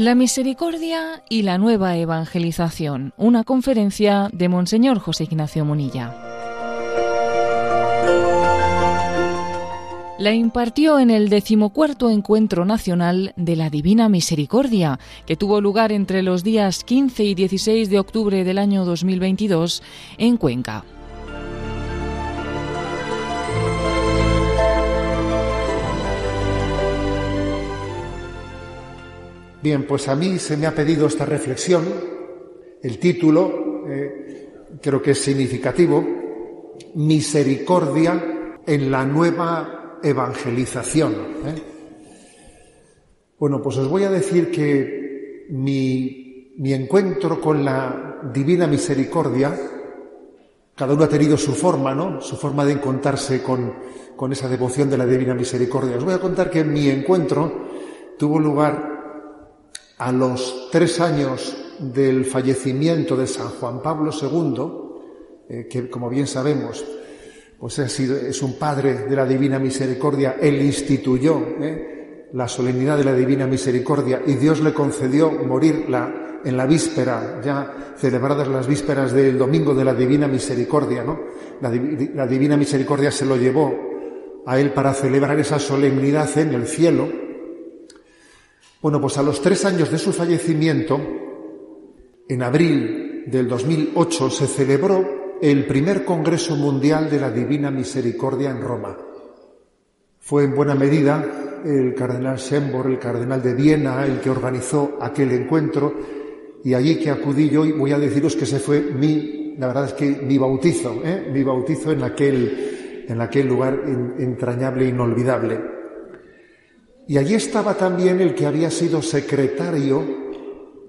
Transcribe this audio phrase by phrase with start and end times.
[0.00, 6.16] La misericordia y la nueva evangelización, una conferencia de Monseñor José Ignacio Munilla.
[10.18, 16.22] La impartió en el decimocuarto Encuentro Nacional de la Divina Misericordia, que tuvo lugar entre
[16.22, 19.82] los días 15 y 16 de octubre del año 2022
[20.16, 20.82] en Cuenca.
[29.62, 31.84] Bien, pues a mí se me ha pedido esta reflexión.
[32.82, 34.48] El título eh,
[34.80, 36.02] creo que es significativo.
[36.94, 41.12] Misericordia en la nueva evangelización.
[41.12, 41.62] ¿eh?
[43.38, 49.54] Bueno, pues os voy a decir que mi, mi encuentro con la divina misericordia,
[50.74, 52.22] cada uno ha tenido su forma, ¿no?
[52.22, 53.74] Su forma de encontrarse con,
[54.16, 55.98] con esa devoción de la divina misericordia.
[55.98, 57.68] Os voy a contar que mi encuentro
[58.18, 58.99] tuvo lugar
[60.00, 64.62] a los tres años del fallecimiento de San Juan Pablo II,
[65.48, 66.82] eh, que como bien sabemos,
[67.58, 73.12] pues es un padre de la Divina Misericordia, él instituyó eh, la solemnidad de la
[73.12, 75.84] Divina Misericordia y Dios le concedió morir
[76.44, 81.20] en la víspera, ya celebradas las vísperas del domingo de la Divina Misericordia, ¿no?
[81.60, 83.74] la Divina Misericordia se lo llevó
[84.46, 87.29] a él para celebrar esa solemnidad en el cielo,
[88.82, 90.98] bueno, pues a los tres años de su fallecimiento,
[92.28, 98.62] en abril del 2008, se celebró el primer Congreso Mundial de la Divina Misericordia en
[98.62, 98.96] Roma.
[100.18, 105.32] Fue en buena medida el cardenal Schembor, el cardenal de Viena, el que organizó aquel
[105.32, 105.94] encuentro,
[106.64, 109.86] y allí que acudí yo, y voy a deciros que ese fue mi, la verdad
[109.86, 111.28] es que mi bautizo, ¿eh?
[111.30, 113.82] mi bautizo en aquel, en aquel lugar
[114.18, 115.79] entrañable e inolvidable.
[117.10, 120.00] Y allí estaba también el que había sido secretario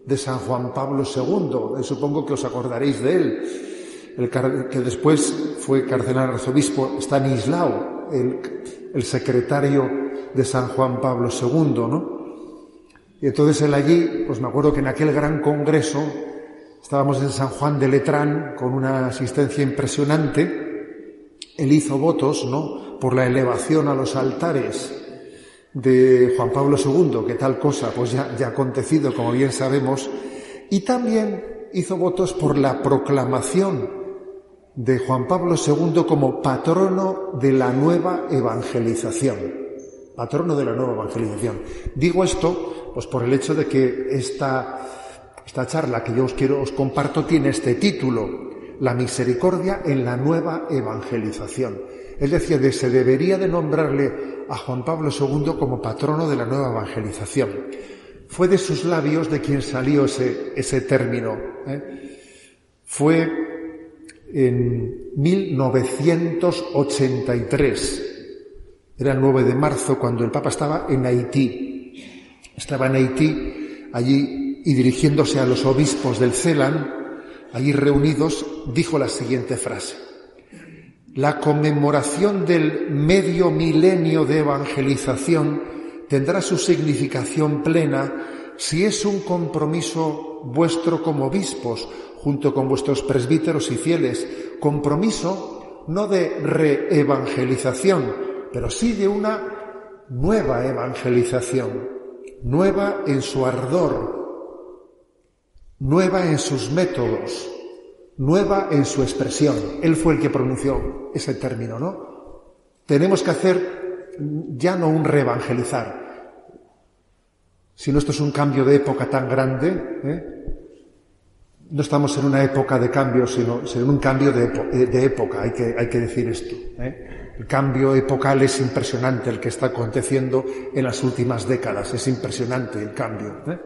[0.05, 3.41] de San Juan Pablo II, eh, supongo que os acordaréis de él,
[4.19, 9.89] el que después fue cardenal arzobispo Stanislao, el, secretario
[10.31, 12.19] de San Juan Pablo II, ¿no?
[13.19, 16.03] Y entonces él allí, pues me acuerdo que en aquel gran congreso
[16.83, 21.31] estábamos en San Juan de Letrán con una asistencia impresionante.
[21.57, 22.99] Él hizo votos, ¿no?
[22.99, 25.00] Por la elevación a los altares
[25.73, 30.09] de Juan Pablo II, que tal cosa pues ya, ya ha acontecido, como bien sabemos,
[30.69, 34.01] y también hizo votos por la proclamación
[34.75, 39.61] de Juan Pablo II como patrono de la nueva evangelización.
[40.15, 41.61] Patrono de la nueva evangelización.
[41.95, 44.81] Digo esto, pues por el hecho de que esta,
[45.45, 50.17] esta charla que yo os quiero, os comparto, tiene este título, La misericordia en la
[50.17, 52.00] nueva evangelización.
[52.21, 56.45] Es decir, de, se debería de nombrarle a Juan Pablo II como patrono de la
[56.45, 57.49] nueva evangelización.
[58.27, 61.35] Fue de sus labios de quien salió ese, ese término.
[61.65, 62.19] ¿eh?
[62.85, 63.27] Fue
[64.31, 68.07] en 1983.
[68.99, 72.05] Era el 9 de marzo cuando el Papa estaba en Haití.
[72.55, 77.17] Estaba en Haití, allí, y dirigiéndose a los obispos del Celan,
[77.51, 78.45] allí reunidos,
[78.75, 80.10] dijo la siguiente frase.
[81.15, 85.61] La conmemoración del medio milenio de evangelización
[86.07, 93.69] tendrá su significación plena si es un compromiso vuestro como obispos, junto con vuestros presbíteros
[93.71, 94.25] y fieles,
[94.61, 98.15] compromiso no de reevangelización,
[98.53, 101.89] pero sí de una nueva evangelización,
[102.43, 104.87] nueva en su ardor,
[105.79, 107.49] nueva en sus métodos,
[108.21, 109.55] nueva en su expresión.
[109.81, 112.11] Él fue el que pronunció ese término, ¿no?
[112.85, 114.15] Tenemos que hacer
[114.57, 116.43] ya no un reevangelizar,
[117.73, 120.25] sino esto es un cambio de época tan grande, ¿eh?
[121.71, 125.73] no estamos en una época de cambio, sino, en un cambio de, época, hay que,
[125.77, 126.55] hay que, decir esto.
[126.79, 127.33] ¿eh?
[127.39, 132.79] El cambio epocal es impresionante el que está aconteciendo en las últimas décadas, es impresionante
[132.83, 133.41] el cambio.
[133.47, 133.59] ¿eh?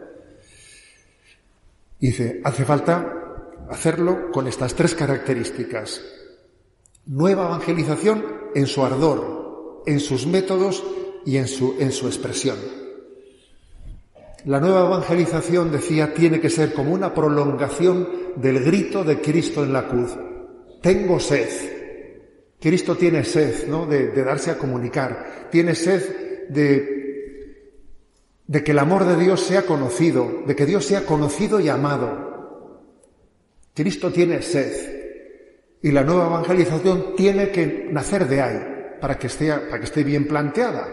[1.98, 3.25] Dice, hace falta
[3.70, 6.02] hacerlo con estas tres características.
[7.06, 8.24] Nueva evangelización
[8.54, 10.84] en su ardor, en sus métodos
[11.24, 12.56] y en su, en su expresión.
[14.44, 19.72] La nueva evangelización, decía, tiene que ser como una prolongación del grito de Cristo en
[19.72, 20.16] la cruz.
[20.80, 21.48] Tengo sed.
[22.60, 23.86] Cristo tiene sed, ¿no?
[23.86, 25.48] De, de darse a comunicar.
[25.50, 26.96] Tiene sed de,
[28.46, 32.35] de que el amor de Dios sea conocido, de que Dios sea conocido y amado.
[33.76, 38.58] Cristo tiene sed y la nueva evangelización tiene que nacer de ahí
[38.98, 40.88] para que esté, para que esté bien planteada.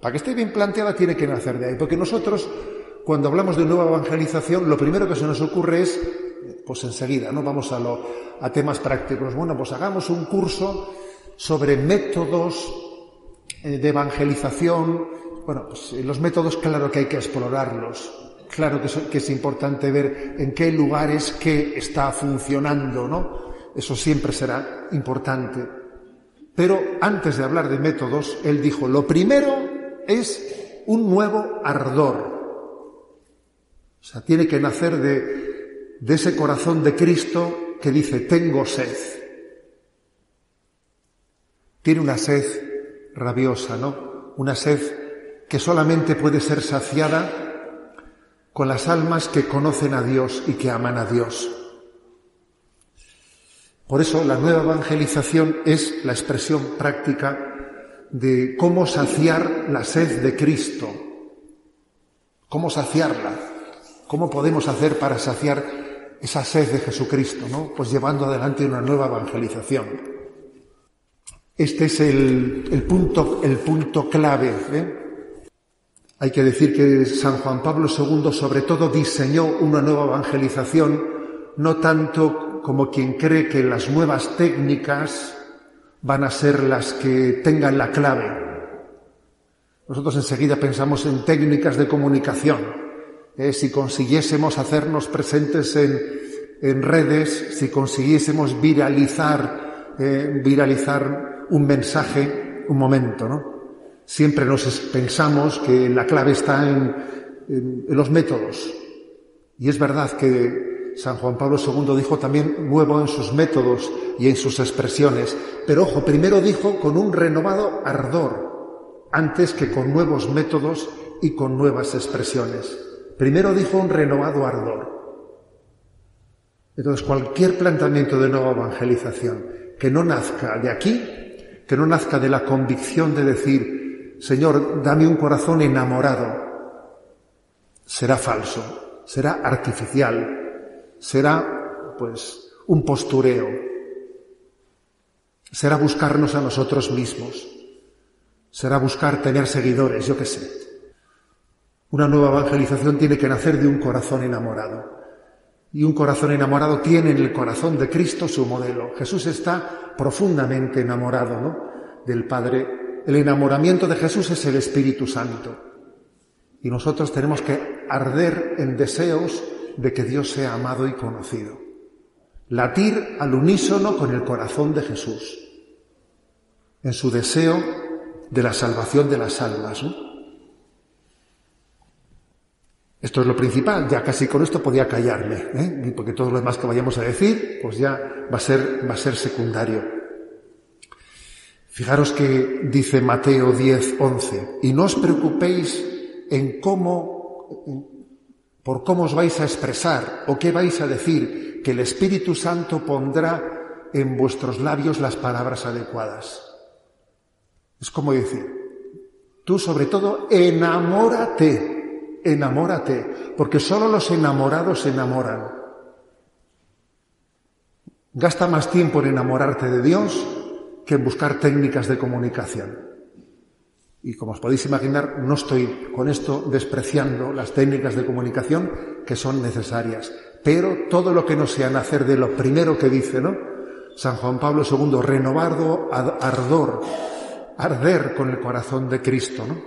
[0.00, 2.50] Para que esté bien planteada tiene que nacer de ahí, porque nosotros
[3.04, 6.00] cuando hablamos de nueva evangelización, lo primero que se nos ocurre es,
[6.66, 7.44] pues enseguida, ¿no?
[7.44, 7.78] Vamos a,
[8.40, 9.34] a temas prácticos.
[9.34, 10.92] Bueno, pues hagamos un curso
[11.36, 12.74] sobre métodos
[13.62, 15.08] eh, de evangelización.
[15.46, 18.29] Bueno, pues eh, los métodos, claro que hay que explorarlos.
[18.50, 23.50] Claro que, es importante ver en qué lugares qué está funcionando, ¿no?
[23.76, 25.64] Eso siempre será importante.
[26.54, 32.16] Pero antes de hablar de métodos, él dijo, lo primero es un nuevo ardor.
[34.00, 38.96] O sea, tiene que nacer de ese corazón de Cristo que dice, tengo sed.
[41.82, 42.44] Tiene una sed
[43.14, 44.34] rabiosa, ¿no?
[44.36, 47.49] Una sed que solamente puede ser saciada
[48.52, 51.48] con las almas que conocen a Dios y que aman a Dios.
[53.86, 60.36] Por eso la nueva evangelización es la expresión práctica de cómo saciar la sed de
[60.36, 60.88] Cristo.
[62.48, 63.32] ¿Cómo saciarla?
[64.06, 67.46] ¿Cómo podemos hacer para saciar esa sed de Jesucristo?
[67.48, 67.72] ¿no?
[67.76, 69.86] Pues llevando adelante una nueva evangelización.
[71.56, 74.52] Este es el, punto, el punto clave.
[74.72, 74.99] ¿eh?
[76.22, 81.02] Hay que decir que San Juan Pablo II sobre todo diseñó una nueva evangelización,
[81.56, 85.34] no tanto como quien cree que las nuevas técnicas
[86.02, 88.26] van a ser las que tengan la clave.
[89.88, 92.58] Nosotros enseguida pensamos en técnicas de comunicación.
[93.38, 102.76] Eh, si consiguiésemos hacernos presentes en, redes, si consiguiésemos viralizar, eh, viralizar un mensaje, un
[102.76, 103.59] momento, ¿no?
[104.10, 108.74] Siempre nos pensamos que la clave está en los métodos.
[109.56, 114.28] Y es verdad que San Juan Pablo II dijo también nuevo en sus métodos y
[114.28, 120.28] en sus expresiones, pero ojo, primero dijo con un renovado ardor, antes que con nuevos
[120.28, 120.90] métodos
[121.22, 122.76] y con nuevas expresiones.
[123.16, 124.90] Primero dijo un renovado ardor.
[126.76, 129.46] Entonces, cualquier planteamiento de nueva evangelización
[129.78, 131.00] que no nazca de aquí,
[131.64, 133.79] que no nazca de la convicción de decir,
[134.20, 137.00] Señor, dame un corazón enamorado,
[137.84, 143.48] será falso, será artificial, será pues un postureo,
[145.50, 147.48] será buscarnos a nosotros mismos,
[148.50, 150.60] será buscar tener seguidores, yo qué sé.
[151.90, 155.00] Una nueva evangelización tiene que nacer de un corazón enamorado.
[155.72, 158.92] Y un corazón enamorado tiene en el corazón de Cristo su modelo.
[158.96, 161.70] Jesús está profundamente enamorado ¿no?
[162.06, 162.79] del Padre.
[163.06, 165.56] El enamoramiento de Jesús es el Espíritu Santo.
[166.62, 169.42] Y nosotros tenemos que arder en deseos
[169.76, 171.58] de que Dios sea amado y conocido.
[172.48, 175.38] Latir al unísono con el corazón de Jesús,
[176.82, 177.62] en su deseo
[178.30, 179.84] de la salvación de las almas.
[183.00, 185.92] Esto es lo principal, ya casi con esto podía callarme, ¿eh?
[185.96, 187.98] porque todo lo demás que vayamos a decir, pues ya
[188.32, 189.99] va a ser, va a ser secundario.
[191.70, 195.78] Fijaros que dice Mateo 10, 11, y no os preocupéis
[196.28, 197.94] en cómo,
[198.64, 202.82] por cómo os vais a expresar o qué vais a decir, que el Espíritu Santo
[202.82, 206.42] pondrá en vuestros labios las palabras adecuadas.
[207.80, 208.44] Es como decir,
[209.44, 215.54] tú sobre todo enamórate, enamórate, porque solo los enamorados se enamoran.
[218.12, 220.39] Gasta más tiempo en enamorarte de Dios
[220.90, 222.76] que buscar técnicas de comunicación.
[224.02, 229.14] Y como os podéis imaginar, no estoy con esto despreciando las técnicas de comunicación que
[229.14, 233.36] son necesarias, pero todo lo que no sea nacer de lo primero que dice, ¿no?
[233.94, 236.80] San Juan Pablo II, renovado ardor,
[237.56, 239.62] arder con el corazón de Cristo, ¿no?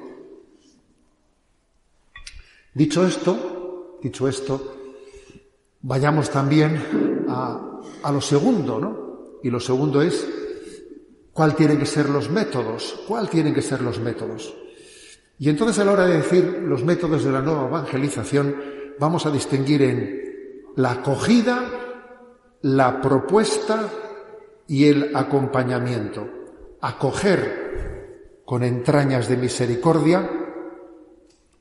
[2.74, 4.76] Dicho esto, dicho esto,
[5.84, 9.40] vayamos también a, a lo segundo, ¿no?
[9.42, 10.43] Y lo segundo es
[11.34, 13.02] ¿Cuál tienen que ser los métodos?
[13.08, 14.54] ¿Cuál tienen que ser los métodos?
[15.40, 18.56] Y entonces a la hora de decir los métodos de la nueva evangelización,
[19.00, 20.22] vamos a distinguir en
[20.76, 21.64] la acogida,
[22.62, 23.90] la propuesta
[24.68, 26.30] y el acompañamiento.
[26.82, 30.30] Acoger con entrañas de misericordia,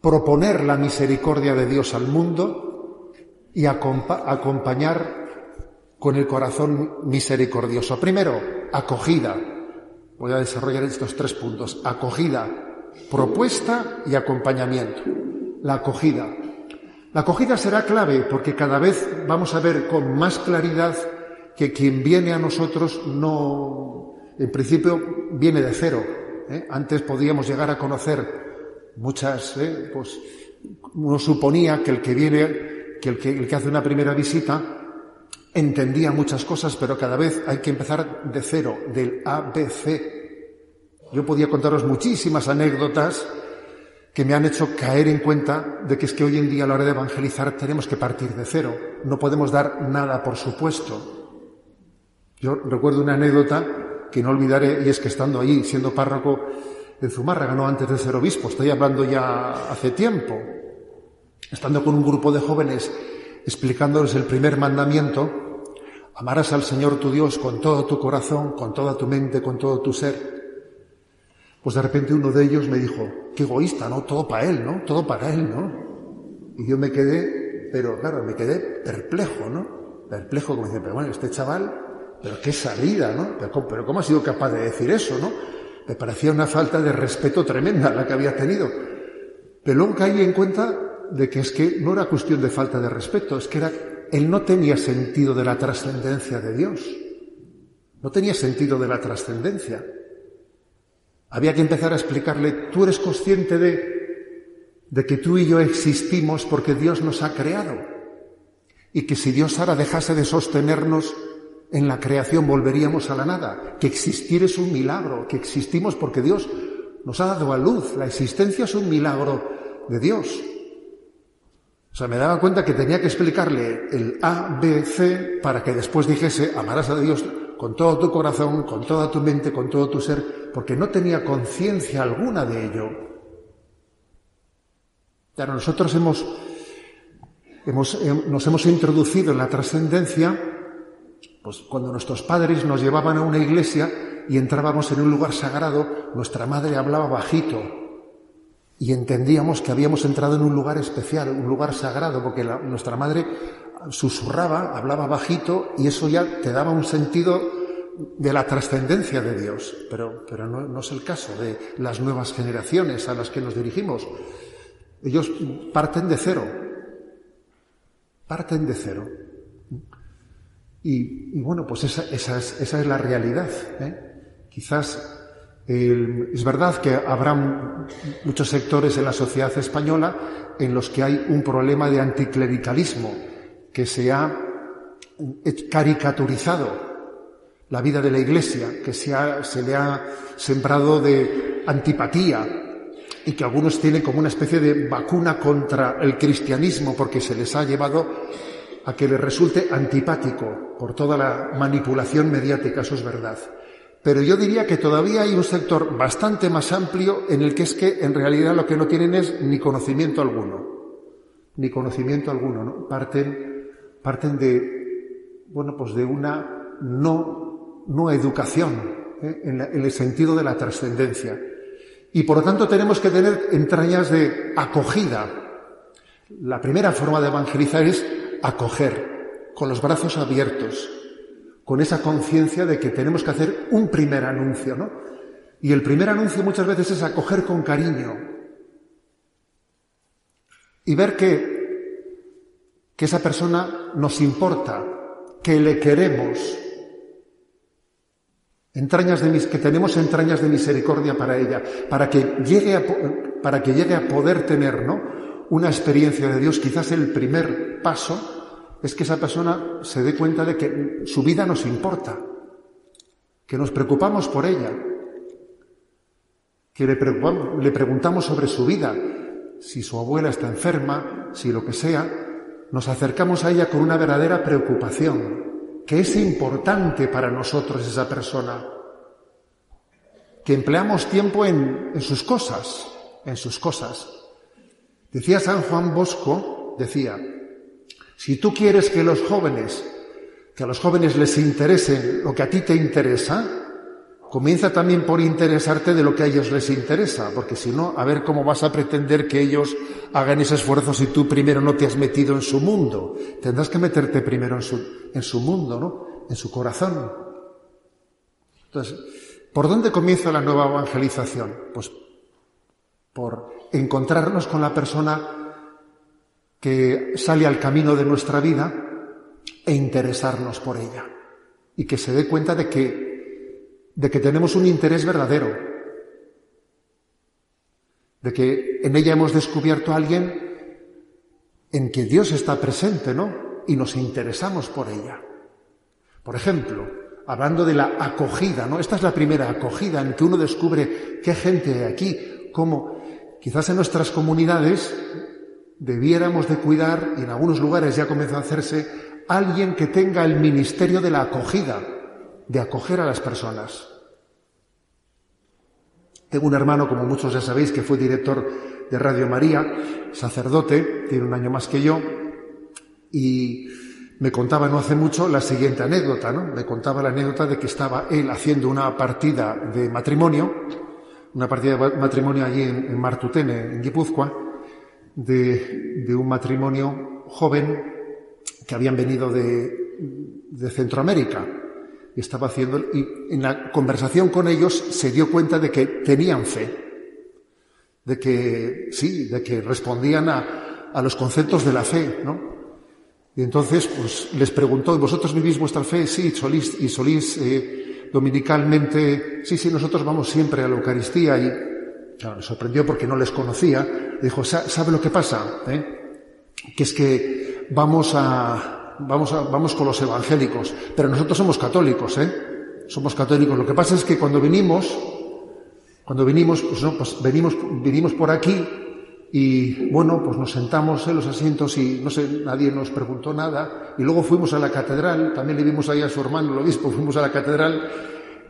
[0.03, 3.13] proponer la misericordia de Dios al mundo
[3.55, 5.23] y acompañar
[5.99, 7.99] con el corazón misericordioso.
[7.99, 8.41] Primero,
[8.73, 9.52] acogida,
[10.23, 11.81] Voy a desarrollar estos tres puntos.
[11.83, 12.49] Acogida,
[13.11, 15.03] propuesta y acompañamiento.
[15.65, 16.33] La acogida.
[17.13, 20.95] La acogida será clave porque cada vez vamos a ver con más claridad
[21.57, 25.03] que quien viene a nosotros no, en principio,
[25.33, 26.05] viene de cero.
[26.49, 26.69] ¿eh?
[26.71, 29.91] Antes podíamos llegar a conocer muchas, ¿eh?
[29.93, 30.21] pues,
[30.95, 34.82] uno suponía que el que viene, que el que, el que hace una primera visita,
[35.55, 40.23] entendía muchas cosas, pero cada vez hay que empezar de cero, del ABC.
[41.13, 43.27] Yo podía contaros muchísimas anécdotas
[44.15, 46.67] que me han hecho caer en cuenta de que es que hoy en día a
[46.67, 48.77] la hora de evangelizar tenemos que partir de cero.
[49.05, 51.21] No podemos dar nada por supuesto.
[52.39, 56.41] Yo recuerdo una anécdota que no olvidaré y es que estando ahí, siendo párroco
[57.01, 60.39] en Zumárraga, no antes de ser obispo, estoy hablando ya hace tiempo,
[61.51, 62.91] estando con un grupo de jóvenes
[63.45, 65.31] explicándoles el primer mandamiento,
[66.15, 69.81] amarás al Señor tu Dios con todo tu corazón, con toda tu mente, con todo
[69.81, 70.43] tu ser.
[71.63, 74.03] Pues de repente uno de ellos me dijo, qué egoísta, ¿no?
[74.03, 74.83] Todo para él, ¿no?
[74.85, 76.55] Todo para él, ¿no?
[76.59, 80.07] Y yo me quedé, pero claro, me quedé perplejo, ¿no?
[80.09, 81.73] Perplejo, como dice, pero bueno, este chaval,
[82.23, 83.37] pero qué salida, ¿no?
[83.39, 85.31] Pero, ¿cómo ha sido capaz de decir eso, ¿no?
[85.87, 88.69] Me parecía una falta de respeto tremenda la que había tenido.
[89.65, 92.89] Pero luego caí en cuenta de que es que no era cuestión de falta de
[92.89, 93.71] respeto, es que era,
[94.11, 96.81] él no tenía sentido de la trascendencia de Dios.
[98.01, 99.85] No tenía sentido de la trascendencia.
[101.31, 106.45] Había que empezar a explicarle, tú eres consciente de, de que tú y yo existimos
[106.47, 107.79] porque Dios nos ha creado.
[108.93, 111.15] Y que si Dios ahora dejase de sostenernos
[111.71, 113.77] en la creación volveríamos a la nada.
[113.79, 116.49] Que existir es un milagro, que existimos porque Dios
[117.05, 117.97] nos ha dado a luz.
[117.97, 120.43] La existencia es un milagro de Dios.
[121.93, 125.75] O sea, me daba cuenta que tenía que explicarle el A, B, C para que
[125.75, 127.23] después dijese, amarás a Dios
[127.59, 131.23] con todo tu corazón, con toda tu mente, con todo tu ser, porque no tenía
[131.23, 132.91] conciencia alguna de ello.
[135.37, 136.25] Pero nosotros hemos,
[137.67, 140.39] nos hemos introducido en la trascendencia,
[141.43, 146.11] pues cuando nuestros padres nos llevaban a una iglesia y entrábamos en un lugar sagrado,
[146.15, 147.82] nuestra madre hablaba bajito
[148.83, 153.25] y entendíamos que habíamos entrado en un lugar especial, un lugar sagrado, porque nuestra madre
[153.91, 157.41] susurraba, hablaba bajito y eso ya te daba un sentido
[158.19, 163.09] de la trascendencia de Dios, pero, pero no, es el caso de las nuevas generaciones
[163.09, 164.05] a las que nos dirigimos.
[165.05, 165.31] Ellos
[165.73, 166.45] parten de cero,
[168.27, 169.09] parten de cero.
[170.83, 173.49] Y, bueno, pues esa, esa, es, esa es, la realidad.
[173.79, 174.49] ¿eh?
[174.51, 175.22] Quizás
[175.67, 177.35] es verdad que habrá
[178.25, 180.17] muchos sectores en la sociedad española
[180.59, 183.15] en los que hay un problema de anticlericalismo
[183.73, 184.35] que se ha
[185.71, 186.93] caricaturizado
[187.71, 190.05] la vida de la Iglesia, que se, se le ha
[190.37, 192.47] sembrado de antipatía
[193.25, 197.55] y que algunos tienen como una especie de vacuna contra el cristianismo porque se les
[197.55, 198.27] ha llevado
[198.85, 203.39] a que les resulte antipático por toda la manipulación mediática, eso es verdad.
[204.03, 207.75] Pero yo diría que todavía hay un sector bastante más amplio en el que es
[207.75, 210.67] que en realidad lo que no tienen es ni conocimiento alguno,
[211.57, 212.89] ni conocimiento alguno, ¿no?
[212.89, 213.71] Parten,
[214.03, 218.73] parten de, bueno, pues de una no, no educación
[219.23, 219.41] ¿eh?
[219.45, 221.41] en, en el sentido de la trascendencia.
[222.13, 225.31] Y por lo tanto tenemos que tener entrañas de acogida.
[226.41, 228.05] La primera forma de evangelizar es
[228.43, 231.02] acoger, con los brazos abiertos,
[231.65, 234.91] con esa conciencia de que tenemos que hacer un primer anuncio, ¿no?
[235.61, 238.19] Y el primer anuncio muchas veces es acoger con cariño
[240.85, 244.85] y ver que, que esa persona nos importa,
[245.41, 246.59] que le queremos,
[248.75, 252.83] entrañas de que tenemos entrañas de misericordia para ella, para que llegue a,
[253.41, 255.01] para que llegue a poder tener, ¿no?
[255.51, 258.42] Una experiencia de Dios, quizás el primer paso
[258.83, 262.19] es que esa persona se dé cuenta de que su vida nos importa,
[263.47, 264.73] que nos preocupamos por ella,
[266.73, 268.95] que le, preguntamos sobre su vida,
[269.61, 272.11] si su abuela está enferma, si lo que sea,
[272.73, 278.67] nos acercamos a ella con una verdadera preocupación, que es importante para nosotros esa persona,
[280.45, 282.89] que empleamos tiempo en, sus cosas,
[283.25, 284.09] en sus cosas.
[285.13, 287.17] Decía San Juan Bosco, decía,
[288.23, 289.85] si tú quieres que los jóvenes,
[290.55, 293.45] que a los jóvenes les interese lo que a ti te interesa,
[294.31, 298.05] comienza también por interesarte de lo que a ellos les interesa, porque si no, a
[298.05, 299.77] ver cómo vas a pretender que ellos
[300.13, 303.17] hagan ese esfuerzo si tú primero no te has metido en su mundo.
[303.43, 304.81] Tendrás que meterte primero en su,
[305.13, 306.07] en su mundo, ¿no?
[306.31, 307.11] En su corazón.
[308.67, 309.01] Entonces,
[309.53, 311.55] ¿por dónde comienza la nueva evangelización?
[311.75, 311.91] Pues
[313.13, 315.42] por encontrarnos con la persona
[316.63, 318.73] que sale al camino de nuestra vida
[319.67, 321.05] e interesarnos por ella.
[321.75, 325.59] Y que se dé cuenta de que, de que tenemos un interés verdadero.
[328.21, 330.41] De que en ella hemos descubierto a alguien
[331.73, 333.65] en que Dios está presente, ¿no?
[333.67, 335.21] Y nos interesamos por ella.
[336.23, 336.89] Por ejemplo,
[337.27, 338.79] hablando de la acogida, ¿no?
[338.79, 343.03] Esta es la primera acogida en que uno descubre qué gente hay aquí, cómo
[343.41, 344.95] quizás en nuestras comunidades
[345.83, 348.87] debiéramos de cuidar, y en algunos lugares ya comenzó a hacerse,
[349.27, 351.81] alguien que tenga el ministerio de la acogida,
[352.47, 353.89] de acoger a las personas.
[356.29, 358.49] Tengo un hermano, como muchos ya sabéis, que fue director
[358.89, 359.65] de Radio María,
[360.13, 362.01] sacerdote, tiene un año más que yo,
[363.11, 363.67] y
[364.21, 366.45] me contaba no hace mucho la siguiente anécdota, ¿no?
[366.45, 370.69] Me contaba la anécdota de que estaba él haciendo una partida de matrimonio,
[371.35, 374.52] una partida de matrimonio allí en, Martutene, en Guipúzcoa,
[375.15, 377.83] de, un matrimonio joven
[378.67, 379.97] que habían venido de,
[380.51, 381.47] de Centroamérica.
[382.15, 386.45] Y estaba haciendo, y en la conversación con ellos se dio cuenta de que tenían
[386.45, 386.69] fe,
[388.05, 392.53] de que, sí, de que respondían a, a los conceptos de la fe, ¿no?
[393.35, 396.07] Y entonces, pues les preguntó, ¿vosotros vivís vuestra fe?
[396.07, 401.72] Sí, solís, y solís eh, dominicalmente, sí, sí, nosotros vamos siempre a la Eucaristía y,
[402.19, 403.87] claro, sorprendió porque no les conocía.
[404.21, 405.63] Dijo, ¿sabe lo que pasa?
[405.67, 405.85] ¿Eh?
[406.77, 412.19] Que es que vamos a, vamos a, vamos con los evangélicos, pero nosotros somos católicos,
[412.19, 412.85] ¿eh?
[412.89, 413.57] Somos católicos.
[413.57, 414.97] Lo que pasa es que cuando venimos,
[416.05, 418.65] cuando venimos, pues no, pues venimos, venimos por aquí
[419.35, 423.95] y bueno, pues nos sentamos en los asientos y no sé, nadie nos preguntó nada.
[423.97, 426.91] Y luego fuimos a la catedral, también le vimos ahí a su hermano, el obispo,
[426.93, 427.91] fuimos a la catedral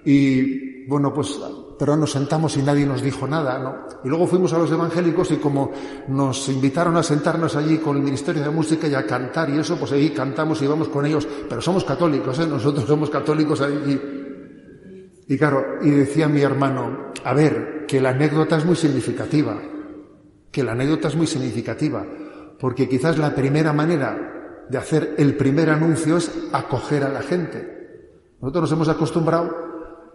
[0.05, 1.39] y bueno, pues,
[1.83, 3.89] pero nos sentamos y nadie nos dijo nada, ¿no?
[4.05, 5.73] Y luego fuimos a los evangélicos y como
[6.07, 9.77] nos invitaron a sentarnos allí con el Ministerio de Música y a cantar y eso,
[9.77, 12.47] pues ahí cantamos y vamos con ellos, pero somos católicos, ¿eh?
[12.47, 14.01] Nosotros somos católicos allí.
[15.27, 19.61] Y claro, y decía mi hermano, a ver, que la anécdota es muy significativa
[20.53, 22.07] que la anécdota es muy significativa,
[22.61, 27.73] porque quizás la primera manera de hacer el primer anuncio es acoger a la gente.
[28.41, 29.72] Nosotros nos hemos acostumbrado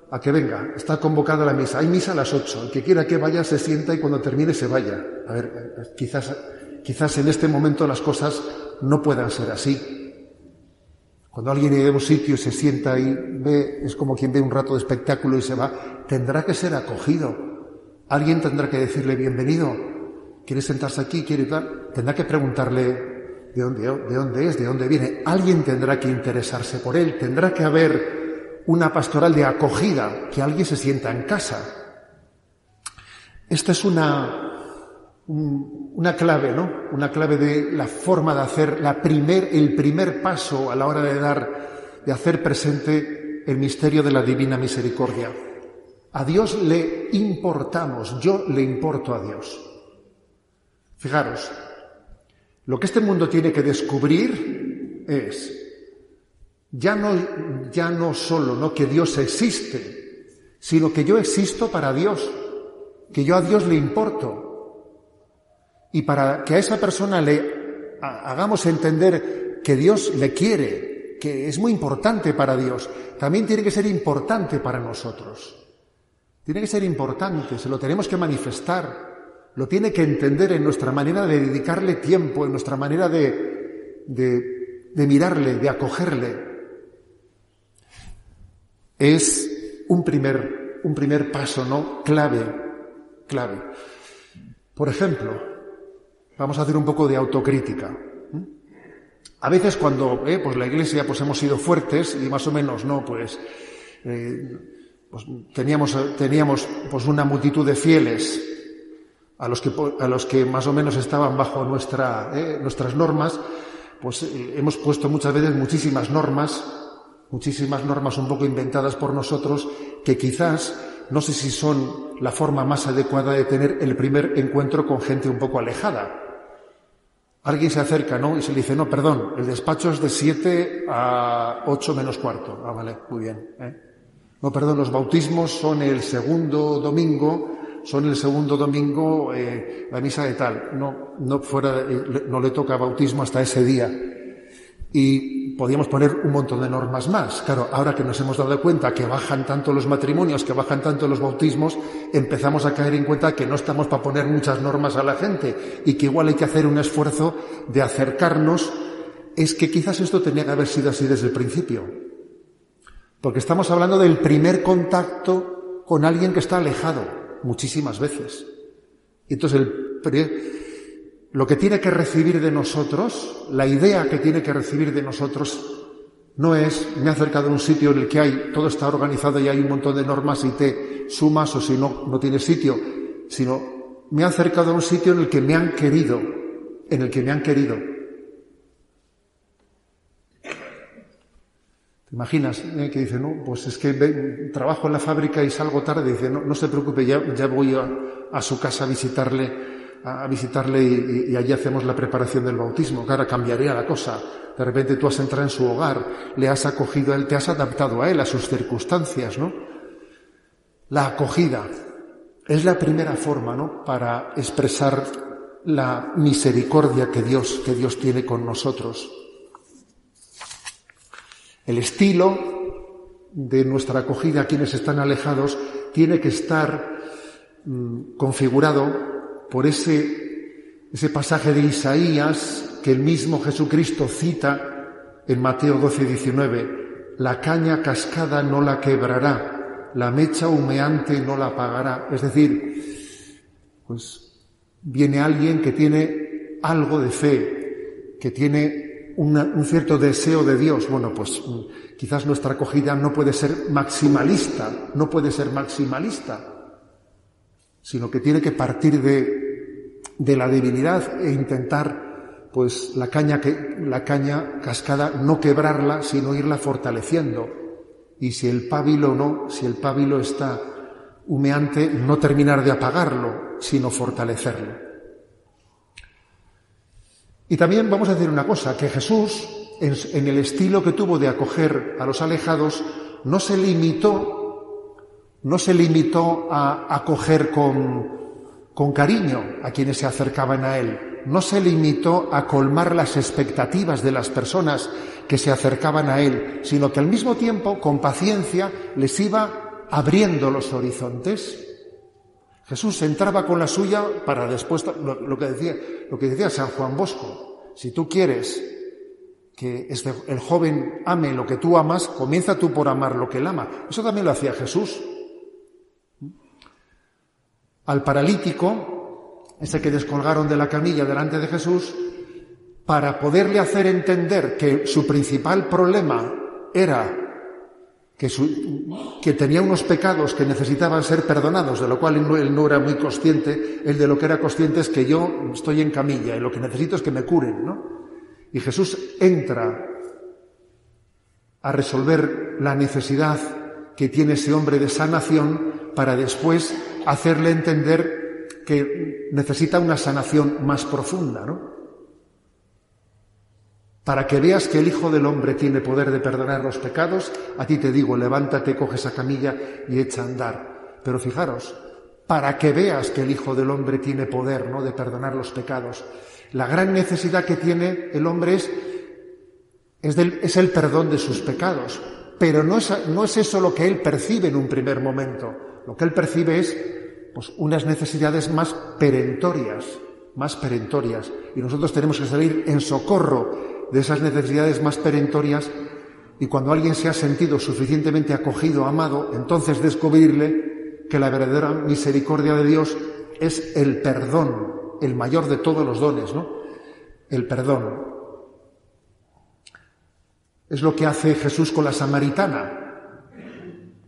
[0.10, 3.06] a que venga, está convocada la misa, hay misa a las ocho, el que quiera
[3.06, 5.04] que vaya se sienta y cuando termine se vaya.
[5.28, 6.36] A ver, quizás,
[6.84, 8.42] quizás en este momento las cosas
[8.82, 9.96] no puedan ser así.
[11.30, 14.42] Cuando alguien llega a un sitio y se sienta y ve, es como quien ve
[14.42, 17.36] un rato de espectáculo y se va, tendrá que ser acogido.
[18.10, 19.76] Alguien tendrá que decirle bienvenido,
[20.46, 24.88] quiere sentarse aquí, quiere tal, tendrá que preguntarle de dónde, de dónde es, de dónde
[24.88, 25.22] viene.
[25.26, 28.17] Alguien tendrá que interesarse por él, tendrá que haber
[28.68, 31.74] una pastoral de acogida, que alguien se sienta en casa.
[33.50, 34.58] Esta es una,
[35.28, 36.70] una clave, ¿no?
[36.92, 41.02] Una clave de la forma de hacer la primer, el primer paso a la hora
[41.02, 45.32] de dar, de hacer presente el misterio de la divina misericordia.
[46.12, 49.64] A Dios le importamos, yo le importo a Dios.
[50.98, 51.50] Fijaros,
[52.66, 55.67] lo que este mundo tiene que descubrir es
[56.72, 58.74] ya no, ya no solo ¿no?
[58.74, 60.26] que Dios existe,
[60.60, 62.30] sino que yo existo para Dios,
[63.14, 64.44] que yo a Dios le importo.
[65.94, 71.58] Y para que a esa persona le hagamos entender que Dios le quiere, que es
[71.58, 75.56] muy importante para Dios, también tiene que ser importante para nosotros.
[76.44, 79.08] Tiene que ser importante, se lo tenemos que manifestar
[79.58, 85.08] lo tiene que entender en nuestra manera de dedicarle tiempo, en nuestra manera de, de,
[85.08, 86.47] mirarle, de acogerle.
[88.98, 92.04] Es un primer, un primer paso, ¿no?
[92.04, 92.46] Clave,
[93.28, 93.62] clave.
[94.74, 95.32] Por ejemplo,
[96.38, 97.96] vamos a hacer un poco de autocrítica.
[99.42, 102.86] A veces cuando eh, pues la Iglesia pues hemos sido fuertes y más o menos
[102.86, 103.40] no pues,
[104.04, 104.58] eh,
[105.12, 108.42] pues teníamos teníamos pues una multitud de fieles
[109.38, 113.40] a los que, a los que más o menos estaban bajo nuestra, eh, nuestras normas,
[114.02, 116.64] pues hemos puesto muchas veces muchísimas normas,
[117.32, 119.68] muchísimas normas un poco inventadas por nosotros,
[120.04, 120.78] que quizás
[121.10, 125.30] no sé si son la forma más adecuada de tener el primer encuentro con gente
[125.30, 126.24] un poco alejada.
[127.44, 128.38] Alguien se acerca, ¿no?
[128.38, 132.62] Y se le dice, no, perdón, el despacho es de 7 a 8 menos cuarto.
[132.66, 133.56] Ah, vale, muy bien.
[133.60, 133.76] ¿eh?
[134.42, 140.26] No, perdón, los bautismos son el segundo domingo son el segundo domingo eh, la misa
[140.26, 141.86] de tal, no, no, fuera,
[142.28, 143.90] no le toca bautismo hasta ese día.
[144.92, 147.42] Y podíamos poner un montón de normas más.
[147.42, 151.08] Claro, ahora que nos hemos dado cuenta que bajan tanto los matrimonios, que bajan tanto
[151.08, 151.78] los bautismos,
[152.14, 155.82] empezamos a caer en cuenta que no estamos para poner muchas normas a la gente
[155.86, 157.36] y que igual hay que hacer un esfuerzo
[157.68, 158.72] de acercarnos.
[159.36, 161.84] Es que quizás esto tenía que haber sido así desde el principio.
[163.20, 167.02] Porque estamos hablando del primer contacto con alguien que está alejado
[167.44, 168.46] muchísimas veces.
[169.28, 170.02] Entonces el,
[171.38, 175.86] lo que tiene que recibir de nosotros, la idea que tiene que recibir de nosotros,
[176.38, 179.40] no es, me he acercado a un sitio en el que hay, todo está organizado
[179.40, 182.76] y hay un montón de normas y te sumas o si no, no tienes sitio,
[183.30, 186.20] sino me he acercado a un sitio en el que me han querido,
[186.90, 187.78] en el que me han querido.
[192.10, 193.94] ¿Te imaginas eh, que dice, no, pues es que
[194.52, 196.14] trabajo en la fábrica y salgo tarde?
[196.14, 199.77] Dice, no, no se preocupe, ya, ya voy a, su casa a visitarle,
[200.24, 200.84] a, visitarle
[201.30, 203.06] y, allí hacemos la preparación del bautismo.
[203.06, 204.22] Claro, cambiaría la cosa.
[204.58, 207.48] De repente tú has entrado en su hogar, le has acogido a él, te has
[207.50, 209.54] adaptado a él, a sus circunstancias, ¿no?
[210.90, 211.68] La acogida
[212.48, 213.84] es la primera forma, ¿no?
[213.84, 215.04] Para expresar
[215.66, 219.12] la misericordia que Dios, que Dios tiene con nosotros.
[221.66, 222.38] El estilo
[223.34, 225.58] de nuestra acogida a quienes están alejados
[225.94, 226.98] tiene que estar
[227.66, 229.17] mm, configurado
[229.50, 237.16] por ese, ese pasaje de Isaías que el mismo Jesucristo cita en Mateo 12, 19.
[237.18, 242.08] La caña cascada no la quebrará, la mecha humeante no la apagará.
[242.12, 243.44] Es decir,
[243.86, 244.32] pues
[244.82, 251.12] viene alguien que tiene algo de fe, que tiene un cierto deseo de Dios, bueno,
[251.12, 251.42] pues
[251.98, 256.80] quizás nuestra acogida no puede ser maximalista, no puede ser maximalista,
[257.82, 259.37] sino que tiene que partir de,
[260.18, 266.34] de la divinidad e intentar, pues, la caña, que, la caña cascada no quebrarla, sino
[266.34, 267.48] irla fortaleciendo.
[268.20, 270.60] Y si el pábilo no, si el pábilo está
[271.28, 274.88] humeante, no terminar de apagarlo, sino fortalecerlo.
[277.50, 279.48] Y también vamos a decir una cosa, que Jesús,
[279.80, 282.84] en, el estilo que tuvo de acoger a los alejados,
[283.24, 284.98] no se limitó,
[285.44, 288.17] no se limitó a acoger con,
[288.78, 294.04] con cariño a quienes se acercaban a él, no se limitó a colmar las expectativas
[294.04, 294.88] de las personas
[295.28, 300.52] que se acercaban a él, sino que al mismo tiempo, con paciencia, les iba abriendo
[300.52, 301.58] los horizontes.
[302.66, 305.76] Jesús entraba con la suya para después, lo, que, decía,
[306.12, 308.64] lo que decía San Juan Bosco, si tú quieres
[309.56, 313.40] que este, el joven ame lo que tú amas, comienza tú por amar lo que
[313.40, 313.88] él ama.
[313.90, 315.02] Eso también lo hacía Jesús.
[317.88, 321.96] Al paralítico, ese que descolgaron de la camilla delante de Jesús,
[322.86, 326.34] para poderle hacer entender que su principal problema
[326.74, 327.28] era
[328.18, 332.96] que, tenía unos pecados que necesitaban ser perdonados, de lo cual él no, era muy
[332.96, 336.52] consciente, él de lo que era consciente es que yo estoy en camilla y lo
[336.52, 337.98] que necesito es que me curen, ¿no?
[338.54, 339.88] Y Jesús entra
[341.62, 343.40] a resolver la necesidad
[343.96, 346.74] que tiene ese hombre de sanación para después
[347.08, 351.78] hacerle entender que necesita una sanación más profunda, ¿no?
[354.04, 357.66] Para que veas que el Hijo del Hombre tiene poder de perdonar los pecados, a
[357.66, 359.56] ti te digo, levántate, coge esa camilla
[359.88, 361.00] y echa a andar.
[361.04, 361.76] Pero fijaros,
[362.26, 366.04] para que veas que el Hijo del Hombre tiene poder, ¿no?, de perdonar los pecados.
[366.54, 368.70] La gran necesidad que tiene el hombre es,
[370.02, 372.02] es, el perdón de sus pecados.
[372.40, 375.67] Pero no es, no es eso lo que él percibe en un primer momento.
[375.88, 376.78] Lo que él percibe es,
[377.34, 379.86] pues, unas necesidades más perentorias,
[380.36, 381.32] más perentorias.
[381.56, 385.72] Y nosotros tenemos que salir en socorro de esas necesidades más perentorias
[386.40, 392.54] y cuando alguien se ha sentido suficientemente acogido, amado, entonces descubrirle que la verdadera misericordia
[392.54, 392.98] de Dios
[393.40, 396.50] es el perdón, el mayor de todos los dones, ¿no?
[397.30, 398.08] El perdón.
[400.70, 403.32] Es lo que hace Jesús con la samaritana,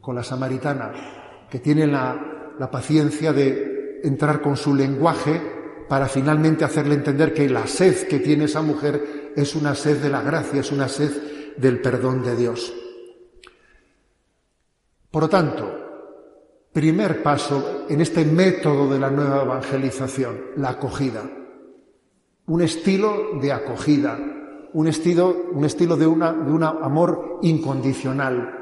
[0.02, 1.19] con la samaritana,
[1.50, 2.36] que tiene la,
[2.72, 5.42] paciencia de entrar con su lenguaje
[5.88, 10.10] para finalmente hacerle entender que la sed que tiene esa mujer es una sed de
[10.10, 12.74] la gracia, es una sed del perdón de Dios.
[15.10, 15.90] Por lo tanto,
[16.74, 21.24] primer paso en este método de la nueva evangelización, la acogida.
[22.46, 24.20] Un estilo de acogida,
[24.74, 28.59] un estilo, un estilo de, una, de un amor incondicional,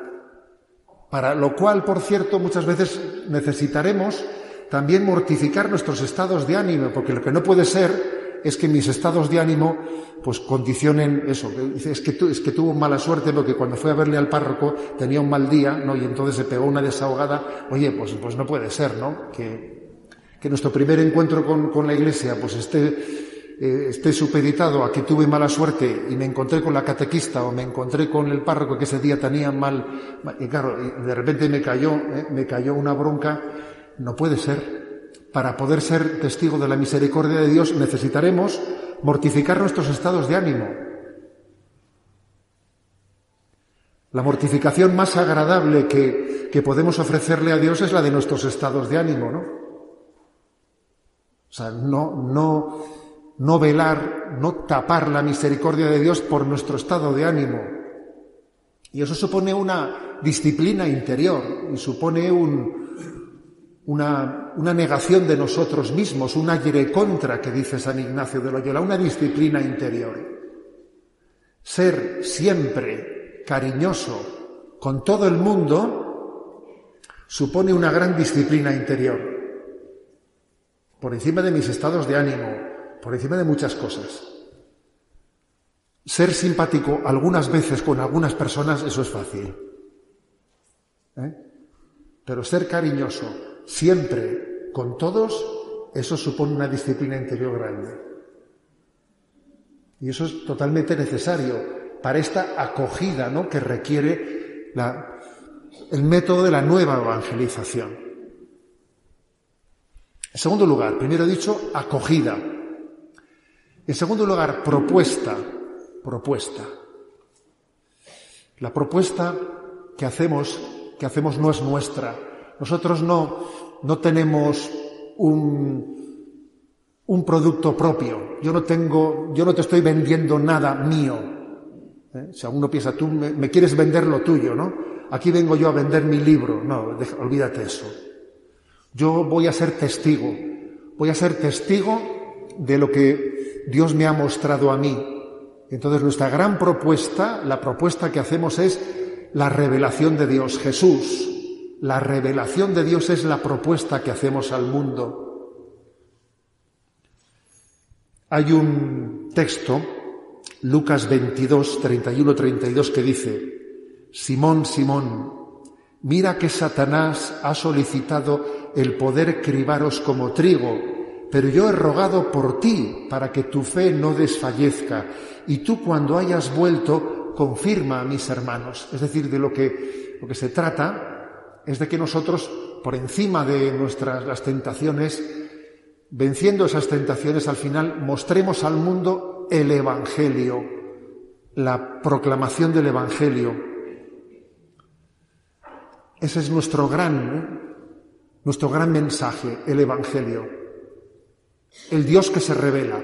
[1.09, 4.23] para lo cual, por cierto, muchas veces necesitaremos
[4.69, 8.87] también mortificar nuestros estados de ánimo, porque lo que no puede ser es que mis
[8.87, 9.77] estados de ánimo
[10.23, 11.51] pues condicionen eso.
[11.75, 12.11] Es que,
[12.51, 15.95] tuvo mala suerte porque cuando fue a verle al párroco tenía un mal día, ¿no?
[15.95, 17.67] Y entonces se pegó una desahogada.
[17.71, 19.31] Oye, pues, pues no puede ser, ¿no?
[19.31, 19.89] Que,
[20.39, 23.26] que nuestro primer encuentro con, con la iglesia pues esté,
[23.59, 27.51] eh, esté supeditado a que tuve mala suerte y me encontré con la catequista o
[27.51, 31.61] me encontré con el párroco que ese día tenía mal, y claro, de repente me
[31.61, 32.27] cayó, ¿eh?
[32.29, 33.41] me cayó una bronca
[33.97, 34.77] no puede ser.
[35.33, 38.59] para poder ser testigo de la misericordia de Dios necesitaremos
[39.03, 40.67] mortificar nuestros estados de ánimo.
[44.11, 48.89] La mortificación más agradable que, que podemos ofrecerle a Dios es la de nuestros estados
[48.89, 49.39] de ánimo, ¿no?
[49.39, 52.83] O sea, no, no,
[53.39, 57.61] no velar, no tapar la misericordia de Dios por nuestro estado de ánimo.
[58.91, 66.49] Y eso supone una disciplina interior y supone una, una, negación de nosotros mismos, un
[66.49, 70.15] aire contra que dice San Ignacio de Loyola, una disciplina interior.
[71.61, 76.65] Ser siempre cariñoso con todo el mundo
[77.27, 79.19] supone una gran disciplina interior,
[80.99, 82.76] por encima de mis estados de ánimo,
[83.07, 84.21] por encima de muchas cosas.
[86.03, 89.55] Ser simpático algunas veces con algunas personas, eso es fácil.
[91.15, 91.33] ¿Eh?
[92.25, 97.97] Pero ser cariñoso siempre con todos, eso supone una disciplina interior grande.
[100.01, 103.47] Y eso es totalmente necesario para esta acogida ¿no?
[103.47, 104.73] que requiere
[105.91, 107.89] el método de la nueva evangelización.
[110.33, 112.55] En segundo lugar, primero he dicho acogida.
[113.87, 115.37] En segundo lugar, propuesta.
[116.03, 116.63] Propuesta.
[118.59, 119.33] La propuesta
[119.97, 120.59] que hacemos,
[120.99, 122.13] que hacemos no es nuestra.
[122.59, 123.47] Nosotros no,
[123.83, 124.69] no tenemos
[125.17, 125.97] un,
[127.05, 128.39] un producto propio.
[128.41, 131.17] Yo no tengo, yo no te estoy vendiendo nada mío.
[132.13, 132.29] ¿Eh?
[132.33, 134.73] Si alguno piensa, tú me, quieres vender lo tuyo, ¿no?
[135.11, 136.61] Aquí vengo yo a vender mi libro.
[136.61, 137.85] No, olvídate eso.
[138.93, 140.35] Yo voy a ser testigo.
[140.97, 142.01] Voy a ser testigo
[142.57, 144.97] de lo que Dios me ha mostrado a mí.
[145.69, 148.79] Entonces nuestra gran propuesta, la propuesta que hacemos es
[149.33, 151.29] la revelación de Dios, Jesús.
[151.81, 155.25] La revelación de Dios es la propuesta que hacemos al mundo.
[158.29, 159.81] Hay un texto,
[160.61, 163.53] Lucas 22, 31, 32, que dice,
[164.13, 165.33] Simón, Simón,
[166.03, 170.96] mira que Satanás ha solicitado el poder cribaros como trigo
[171.31, 175.05] pero yo he rogado por ti para que tu fe no desfallezca
[175.47, 178.89] y tú cuando hayas vuelto confirma a mis hermanos.
[178.93, 182.49] Es decir, de lo que, lo que se trata es de que nosotros,
[182.83, 185.21] por encima de nuestras las tentaciones,
[186.09, 190.63] venciendo esas tentaciones, al final mostremos al mundo el Evangelio,
[191.55, 193.53] la proclamación del Evangelio.
[196.19, 197.75] Ese es nuestro gran,
[198.43, 200.56] nuestro gran mensaje, el Evangelio
[201.91, 203.03] el Dios que se revela.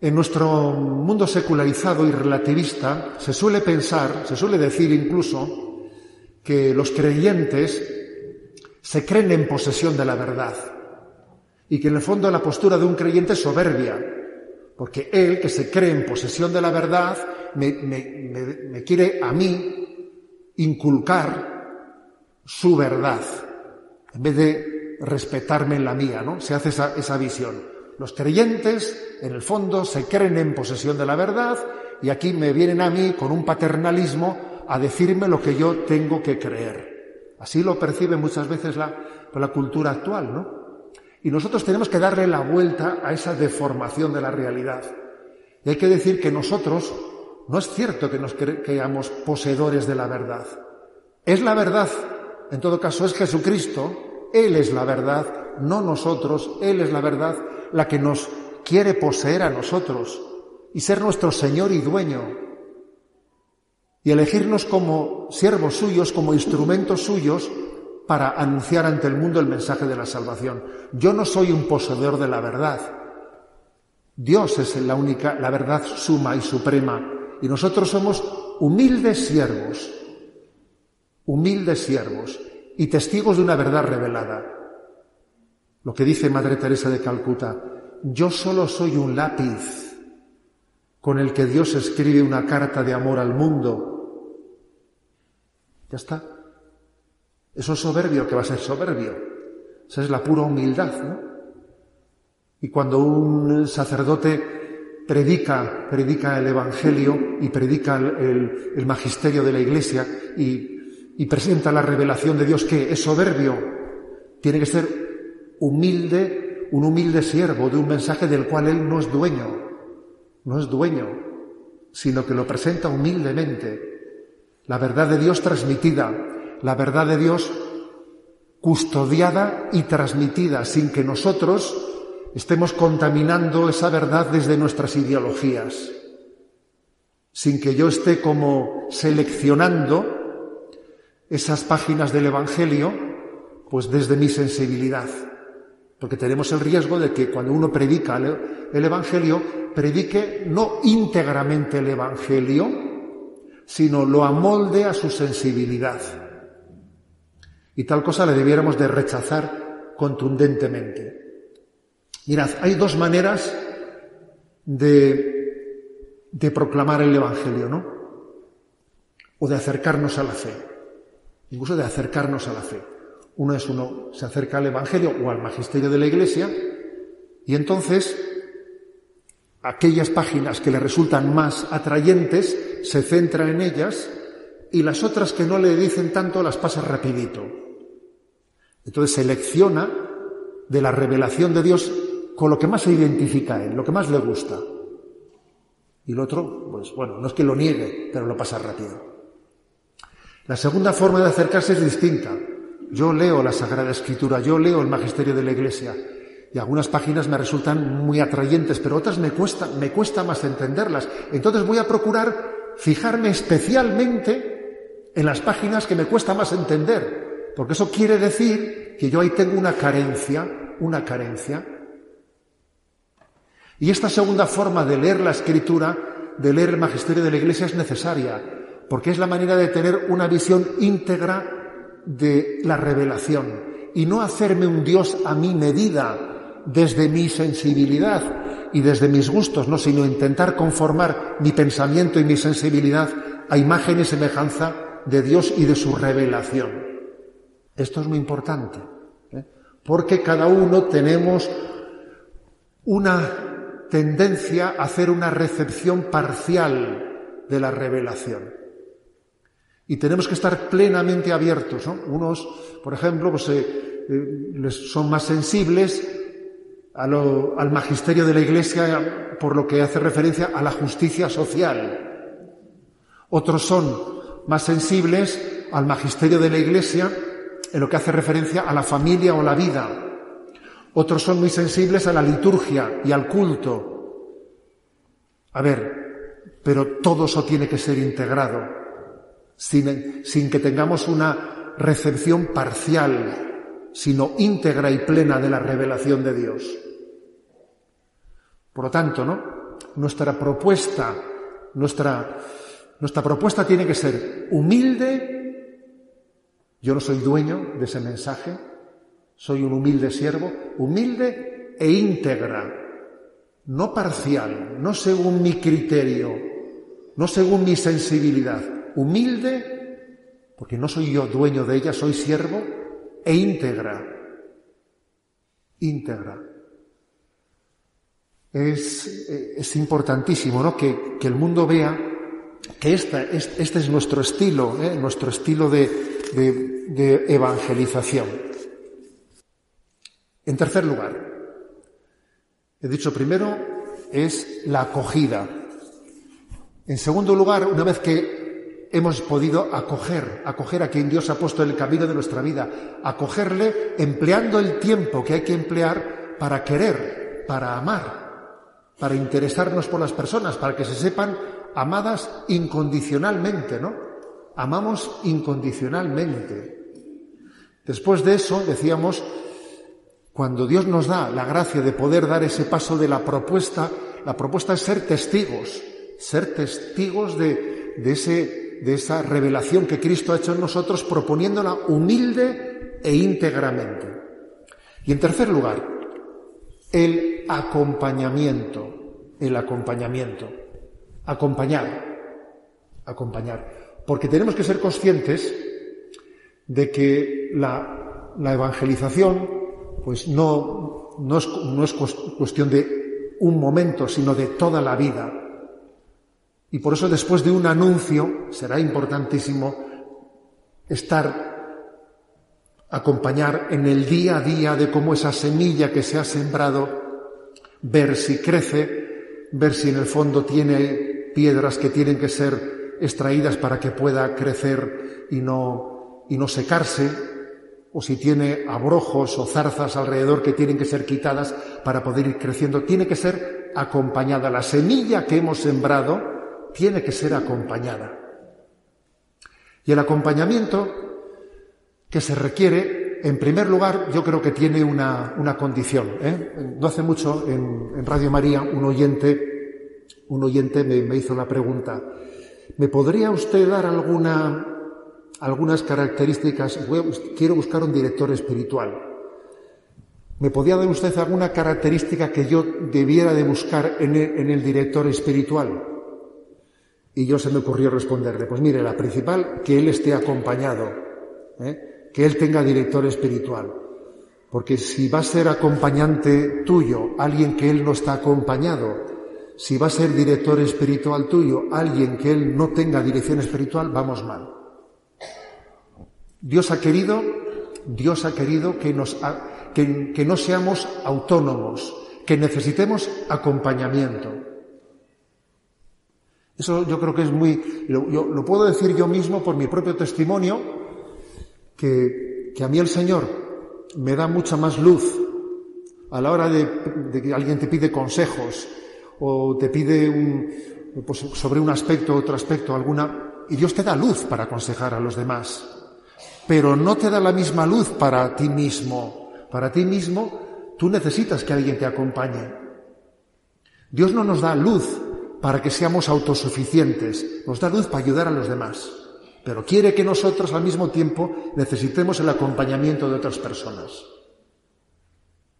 [0.00, 5.86] En nuestro mundo secularizado y relativista se suele pensar, se suele decir incluso,
[6.42, 7.82] que los creyentes
[8.80, 10.54] se creen en posesión de la verdad
[11.68, 13.98] y que en el fondo la postura de un creyente es soberbia,
[14.76, 17.18] porque él que se cree en posesión de la verdad
[17.56, 20.12] me, me quiere a mí
[20.56, 21.58] inculcar
[22.44, 23.20] su verdad,
[24.14, 26.40] en vez de respetarme en la mía, ¿no?
[26.40, 27.62] Se hace esa, esa visión.
[27.98, 31.58] Los creyentes, en el fondo, se creen en posesión de la verdad
[32.00, 36.22] y aquí me vienen a mí con un paternalismo a decirme lo que yo tengo
[36.22, 37.34] que creer.
[37.40, 40.58] Así lo percibe muchas veces la, la cultura actual, ¿no?
[41.22, 44.84] Y nosotros tenemos que darle la vuelta a esa deformación de la realidad.
[45.64, 46.94] Y hay que decir que nosotros,
[47.48, 50.46] no es cierto que nos creamos poseedores de la verdad.
[51.24, 51.88] Es la verdad,
[52.50, 57.36] en todo caso es Jesucristo él es la verdad, no nosotros, Él es la verdad,
[57.72, 58.28] la que nos
[58.64, 60.20] quiere poseer a nosotros
[60.74, 62.22] y ser nuestro Señor y dueño
[64.04, 67.50] y elegirnos como siervos suyos, como instrumentos suyos
[68.06, 70.62] para anunciar ante el mundo el mensaje de la salvación.
[70.92, 72.80] Yo no soy un poseedor de la verdad.
[74.16, 77.02] Dios es la única, la verdad suma y suprema.
[77.42, 78.22] Y nosotros somos
[78.60, 79.92] humildes siervos,
[81.26, 82.40] humildes siervos
[82.78, 84.54] y testigos de una verdad revelada.
[85.82, 87.60] Lo que dice Madre Teresa de Calcuta,
[88.04, 89.96] yo solo soy un lápiz
[91.00, 94.36] con el que Dios escribe una carta de amor al mundo.
[95.90, 96.22] Ya está.
[97.52, 99.12] Eso es soberbio, que va a ser soberbio.
[99.88, 101.20] Esa es la pura humildad, ¿no?
[102.60, 109.60] Y cuando un sacerdote predica, predica el Evangelio y predica el, el magisterio de la
[109.60, 110.77] Iglesia y
[111.18, 113.58] y presenta la revelación de Dios que es soberbio,
[114.40, 119.10] tiene que ser humilde, un humilde siervo de un mensaje del cual él no es
[119.10, 119.68] dueño,
[120.44, 121.08] no es dueño,
[121.90, 124.60] sino que lo presenta humildemente.
[124.66, 126.14] La verdad de Dios transmitida,
[126.62, 127.50] la verdad de Dios
[128.60, 131.76] custodiada y transmitida sin que nosotros
[132.32, 135.90] estemos contaminando esa verdad desde nuestras ideologías,
[137.32, 140.17] sin que yo esté como seleccionando
[141.30, 142.92] esas páginas del Evangelio,
[143.70, 145.08] pues desde mi sensibilidad.
[145.98, 149.42] Porque tenemos el riesgo de que cuando uno predica el Evangelio,
[149.74, 152.68] predique no íntegramente el Evangelio,
[153.66, 156.00] sino lo amolde a su sensibilidad.
[157.74, 161.18] Y tal cosa le debiéramos de rechazar contundentemente.
[162.26, 163.54] Mirad, hay dos maneras
[164.64, 167.84] de, de proclamar el Evangelio, ¿no?
[169.38, 170.67] O de acercarnos a la fe.
[171.50, 172.82] Incluso de acercarnos a la fe.
[173.36, 176.50] Uno es uno se acerca al Evangelio o al magisterio de la Iglesia
[177.46, 178.16] y entonces
[179.62, 184.10] aquellas páginas que le resultan más atrayentes se centra en ellas
[184.72, 187.42] y las otras que no le dicen tanto las pasa rapidito.
[188.84, 189.88] Entonces selecciona
[190.68, 191.90] de la revelación de Dios
[192.36, 194.58] con lo que más se identifica a él, lo que más le gusta.
[196.06, 199.07] Y el otro, pues bueno, no es que lo niegue, pero lo pasa rápido.
[200.48, 202.30] La segunda forma de acercarse es distinta.
[202.90, 205.94] Yo leo la Sagrada Escritura, yo leo el Magisterio de la Iglesia
[206.54, 211.06] y algunas páginas me resultan muy atrayentes, pero otras me cuesta, me cuesta más entenderlas.
[211.32, 217.74] Entonces voy a procurar fijarme especialmente en las páginas que me cuesta más entender, porque
[217.74, 220.48] eso quiere decir que yo ahí tengo una carencia,
[220.80, 221.62] una carencia.
[223.80, 225.94] Y esta segunda forma de leer la Escritura,
[226.38, 228.57] de leer el Magisterio de la Iglesia es necesaria,
[228.88, 234.66] porque es la manera de tener una visión íntegra de la revelación y no hacerme
[234.66, 238.22] un Dios a mi medida desde mi sensibilidad
[238.72, 243.08] y desde mis gustos, no, sino intentar conformar mi pensamiento y mi sensibilidad
[243.48, 244.74] a imagen y semejanza
[245.06, 246.70] de Dios y de su revelación.
[247.74, 248.78] Esto es muy importante,
[249.32, 249.44] ¿eh?
[249.84, 251.50] porque cada uno tenemos
[252.84, 258.57] una tendencia a hacer una recepción parcial de la revelación.
[259.90, 261.86] Y tenemos que estar plenamente abiertos.
[261.86, 262.46] Unos,
[262.84, 266.06] por ejemplo, pues, eh, eh, son más sensibles
[266.94, 272.04] al magisterio de la Iglesia por lo que hace referencia a la justicia social.
[273.30, 277.10] Otros son más sensibles al magisterio de la Iglesia
[277.72, 279.88] en lo que hace referencia a la familia o la vida.
[280.94, 283.94] Otros son muy sensibles a la liturgia y al culto.
[285.52, 288.77] A ver, pero todo eso tiene que ser integrado
[289.58, 296.78] sin, que tengamos una recepción parcial, sino íntegra y plena de la revelación de Dios.
[298.72, 299.58] Por lo tanto, ¿no?
[299.96, 301.14] Nuestra propuesta,
[301.74, 302.38] nuestra,
[303.00, 305.34] nuestra propuesta tiene que ser humilde.
[306.80, 308.56] Yo no soy dueño de ese mensaje,
[309.34, 312.72] soy un humilde siervo, humilde e íntegra,
[313.66, 316.32] no parcial, no según mi criterio,
[317.16, 322.60] no según mi sensibilidad, humilde, porque no soy yo dueño de ella, soy siervo,
[323.24, 324.04] e íntegra.
[325.78, 326.42] Íntegra.
[328.52, 330.76] Es, es importantísimo ¿no?
[330.76, 331.96] que, que, el mundo vea
[332.80, 334.96] que esta, este es nuestro estilo, ¿eh?
[334.96, 335.88] nuestro estilo de,
[336.34, 336.52] de,
[336.88, 338.26] de evangelización.
[340.44, 341.14] En tercer lugar,
[342.80, 343.56] he dicho primero,
[344.10, 345.48] es la acogida.
[346.86, 348.37] En segundo lugar, una vez que
[348.90, 352.68] hemos podido acoger, acoger a quien Dios ha puesto en el camino de nuestra vida,
[353.02, 360.00] acogerle empleando el tiempo que hay que emplear para querer, para amar, para interesarnos por
[360.00, 361.36] las personas, para que se sepan
[361.74, 363.94] amadas incondicionalmente, ¿no?
[364.56, 366.78] Amamos incondicionalmente.
[367.84, 369.22] Después de eso, decíamos,
[370.32, 373.90] cuando Dios nos da la gracia de poder dar ese paso de la propuesta,
[374.24, 375.82] la propuesta es ser testigos,
[376.18, 381.74] ser testigos de, de ese de esa revelación que Cristo ha hecho en nosotros, proponiéndola
[381.88, 384.06] humilde e íntegramente.
[385.04, 385.82] Y en tercer lugar,
[386.92, 390.48] el acompañamiento, el acompañamiento,
[391.26, 392.18] acompañar,
[393.04, 394.02] acompañar.
[394.06, 395.54] Porque tenemos que ser conscientes
[396.66, 399.48] de que la, evangelización,
[400.04, 405.47] pues no, no, es, no es cuestión de un momento, sino de toda la vida.
[406.70, 409.74] Y por eso después de un anuncio será importantísimo
[410.88, 411.56] estar,
[412.90, 416.88] acompañar en el día a día de cómo esa semilla que se ha sembrado,
[417.80, 423.56] ver si crece, ver si en el fondo tiene piedras que tienen que ser extraídas
[423.56, 427.10] para que pueda crecer y no, y no secarse,
[427.92, 432.38] o si tiene abrojos o zarzas alrededor que tienen que ser quitadas para poder ir
[432.38, 434.50] creciendo, tiene que ser acompañada.
[434.50, 436.37] La semilla que hemos sembrado
[436.74, 438.18] tiene que ser acompañada.
[439.84, 440.88] Y el acompañamiento
[442.10, 446.18] que se requiere, en primer lugar, yo creo que tiene una, condición.
[446.20, 446.76] ¿eh?
[446.78, 452.02] No hace mucho en, Radio María un oyente, un oyente me, hizo la pregunta,
[452.76, 454.78] ¿me podría usted dar alguna
[455.40, 456.78] algunas características.
[457.36, 459.04] Quiero buscar un director espiritual.
[460.40, 465.82] ¿Me podía dar usted alguna característica que yo debiera de buscar en el, director espiritual?
[467.18, 470.88] Y yo se me ocurrió responderle, pues mire, la principal, que él esté acompañado,
[471.58, 472.10] ¿eh?
[472.14, 473.74] que él tenga director espiritual.
[474.48, 479.04] Porque si va a ser acompañante tuyo alguien que él no está acompañado,
[479.56, 484.24] si va a ser director espiritual tuyo alguien que él no tenga dirección espiritual, vamos
[484.24, 484.54] mal.
[486.40, 487.20] Dios ha querido,
[487.84, 489.16] Dios ha querido que, nos,
[489.74, 494.47] que, no seamos autónomos, que necesitemos acompañamiento.
[496.58, 499.94] Eso yo creo que es muy, lo, lo puedo decir yo mismo por mi propio
[499.94, 500.60] testimonio,
[501.76, 503.24] que, que, a mí el Señor
[503.96, 505.04] me da mucha más luz
[506.10, 506.68] a la hora de,
[507.22, 508.66] que alguien te pide consejos
[509.20, 513.94] o te pide un, pues, sobre un aspecto, otro aspecto, alguna, y Dios te da
[513.94, 515.78] luz para aconsejar a los demás
[516.48, 519.30] pero no te da la misma luz para ti mismo.
[519.50, 522.50] Para ti mismo, tú necesitas que alguien te acompañe.
[523.90, 524.98] Dios no nos da luz
[525.40, 528.90] para que seamos autosuficientes, nos da luz para ayudar a los demás,
[529.44, 534.04] pero quiere que nosotros al mismo tiempo necesitemos el acompañamiento de otras personas.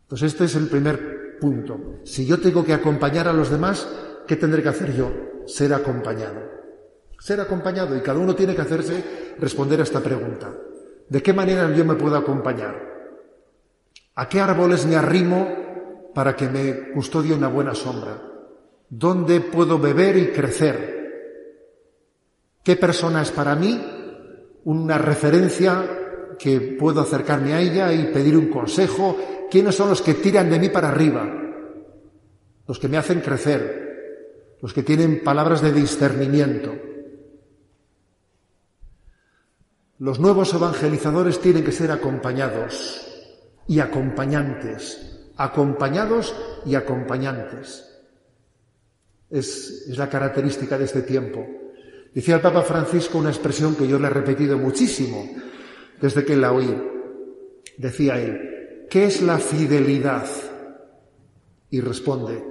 [0.02, 2.00] Entonces este es el primer punto.
[2.04, 3.88] Si yo tengo que acompañar a los demás,
[4.26, 5.10] ¿qué tendré que hacer yo?
[5.46, 6.40] Ser acompañado.
[7.20, 10.52] Ser acompañado y cada uno tiene que hacerse responder a esta pregunta.
[11.08, 12.74] ¿De qué manera yo me puedo acompañar?
[14.14, 15.46] ¿A qué árboles me arrimo
[16.14, 18.27] para que me custodie una buena sombra?
[18.90, 20.98] ¿Dónde puedo beber y crecer?
[22.62, 23.80] ¿Qué persona es para mí
[24.64, 29.16] una referencia que puedo acercarme a ella y pedir un consejo?
[29.50, 31.26] ¿Quiénes son los que tiran de mí para arriba?
[32.66, 36.74] Los que me hacen crecer, los que tienen palabras de discernimiento.
[39.98, 43.04] Los nuevos evangelizadores tienen que ser acompañados
[43.66, 46.34] y acompañantes, acompañados
[46.64, 47.87] y acompañantes.
[49.30, 51.46] Es, la característica de este tiempo.
[52.14, 55.28] Decía el Papa Francisco una expresión que yo le he repetido muchísimo
[56.00, 56.74] desde que la oí.
[57.76, 60.26] Decía él, ¿qué es la fidelidad?
[61.70, 62.42] Y responde,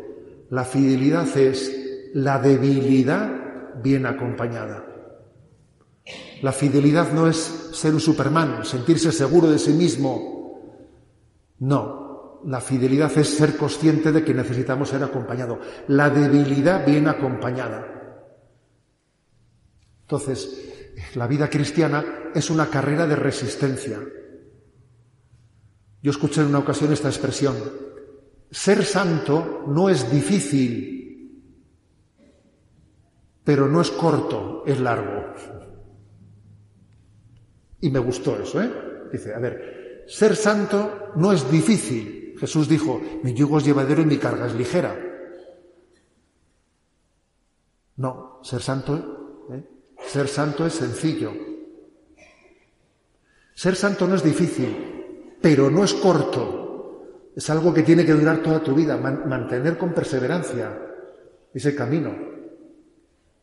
[0.49, 4.86] la fidelidad es la debilidad bien acompañada.
[6.41, 7.38] La fidelidad no es
[7.73, 10.38] ser un Superman, sentirse seguro de sí mismo.
[11.59, 11.96] No,
[12.45, 15.59] la fidelidad es ser consciente de que necesitamos ser acompañados.
[15.88, 17.97] La debilidad bien acompañada.
[20.01, 23.99] Entonces, la vida cristiana es una carrera de resistencia.
[26.01, 27.55] Yo escuché en una ocasión esta expresión.
[28.49, 31.43] Ser santo no es difícil,
[33.43, 35.33] pero no es corto, es largo.
[37.81, 38.71] Y me gustó eso, ¿eh?
[39.11, 42.26] Dice, a ver, ser santo no es difícil.
[42.39, 44.95] Jesús dijo, mi yugo es llevadero y mi carga es ligera.
[47.97, 49.63] No, ser santo, ¿eh?
[50.05, 51.33] ser santo es sencillo.
[53.53, 57.31] Ser santo no es difícil, pero no es corto.
[57.35, 60.79] Es algo que tiene que durar toda tu vida, mantener con perseverancia
[61.53, 62.15] ese camino.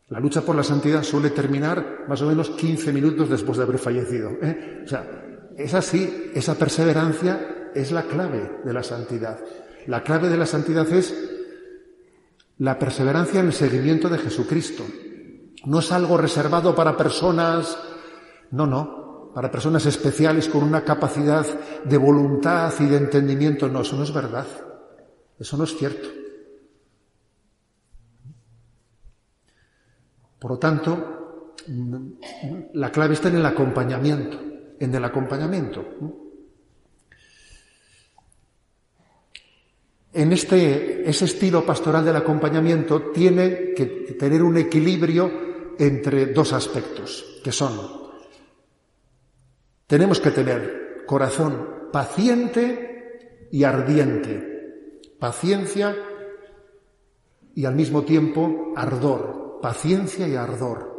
[0.09, 3.79] La lucha por la santidad suele terminar más o menos 15 minutos después de haber
[3.79, 4.31] fallecido.
[4.43, 4.83] ¿eh?
[4.85, 9.39] O sea, es así, esa perseverancia es la clave de la santidad.
[9.87, 11.15] La clave de la santidad es
[12.59, 14.85] la perseverancia en el seguimiento de Jesucristo.
[15.67, 17.77] No es algo reservado para personas,
[18.51, 21.45] no, no, para personas especiales con una capacidad
[21.85, 23.69] de voluntad y de entendimiento.
[23.69, 24.47] No, eso no es verdad.
[25.39, 26.09] Eso no es cierto.
[30.39, 31.55] Por lo tanto,
[32.75, 34.39] la clave está en el acompañamiento,
[34.79, 35.85] en el acompañamiento.
[40.15, 47.41] En este, ese estilo pastoral del acompañamiento tiene que tener un equilibrio entre dos aspectos,
[47.43, 47.73] que son,
[49.89, 55.97] tenemos que tener corazón paciente y ardiente, paciencia
[57.57, 60.95] y al mismo tiempo ardor, paciencia y ardor.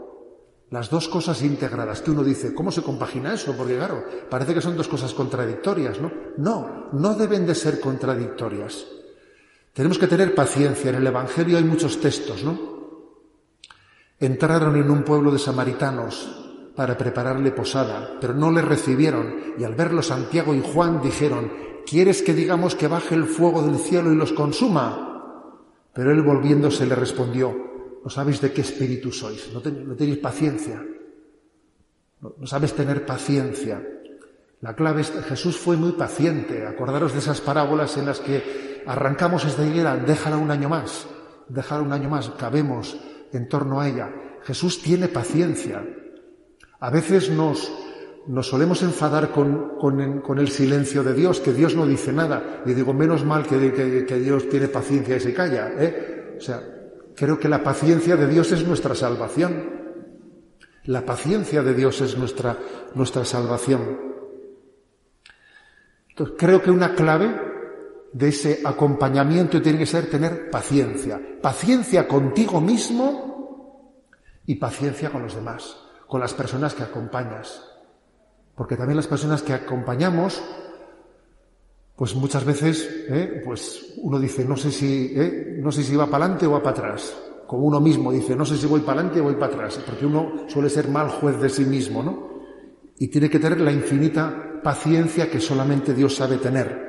[0.72, 3.55] Las dos cosas integradas, que uno dice, ¿cómo se compagina eso?
[3.55, 6.11] Porque claro, parece que son dos cosas contradictorias, ¿no?
[6.38, 8.86] No, no deben de ser contradictorias.
[9.76, 10.89] Tenemos que tener paciencia.
[10.89, 12.76] En el Evangelio hay muchos textos, ¿no?
[14.17, 19.76] Entraron en un pueblo de samaritanos para prepararle posada, pero no le recibieron, y al
[19.76, 21.51] verlo Santiago y Juan dijeron,
[21.86, 25.61] ¿quieres que digamos que baje el fuego del cielo y los consuma?
[25.93, 30.82] Pero él volviéndose le respondió, no sabéis de qué espíritu sois, no, tenéis paciencia,
[32.21, 33.86] no, no sabes tener paciencia.
[34.61, 36.65] La clave es que Jesús fue muy paciente.
[36.65, 41.07] Acordaros de esas parábolas en las que arrancamos esta higuera, déjala un año más,
[41.49, 42.97] déjala un año más, cabemos
[43.31, 44.09] en torno a ella.
[44.43, 45.83] Jesús tiene paciencia.
[46.79, 47.71] A veces nos,
[48.27, 52.61] nos solemos enfadar con, el silencio de Dios, que Dios no dice nada.
[52.65, 53.73] Y digo, menos mal que,
[54.05, 55.71] que, Dios tiene paciencia y se calla.
[55.77, 56.36] ¿eh?
[56.38, 56.61] O sea,
[57.15, 59.86] creo que la paciencia de Dios es nuestra salvación.
[60.86, 62.57] La paciencia de Dios es nuestra,
[62.93, 63.99] nuestra salvación.
[66.09, 67.54] Entonces, creo que una clave
[68.16, 71.20] de ese acompañamiento tiene que ser tener paciencia.
[71.41, 73.91] Paciencia contigo mismo
[74.45, 75.76] y paciencia con los demás,
[76.07, 77.61] con las personas que acompañas.
[78.55, 80.41] Porque también las personas que acompañamos,
[81.97, 83.41] pues muchas veces, ¿eh?
[83.43, 85.57] pues uno dice, no sé si, ¿eh?
[85.59, 87.13] no sé si va para adelante o va para atrás.
[87.45, 90.05] Como uno mismo dice, no sé si voy para adelante o voy para atrás, porque
[90.05, 92.30] uno suele ser mal juez de sí mismo, ¿no?
[92.97, 96.86] Y tiene que tener la infinita paciencia que solamente Dios sabe tener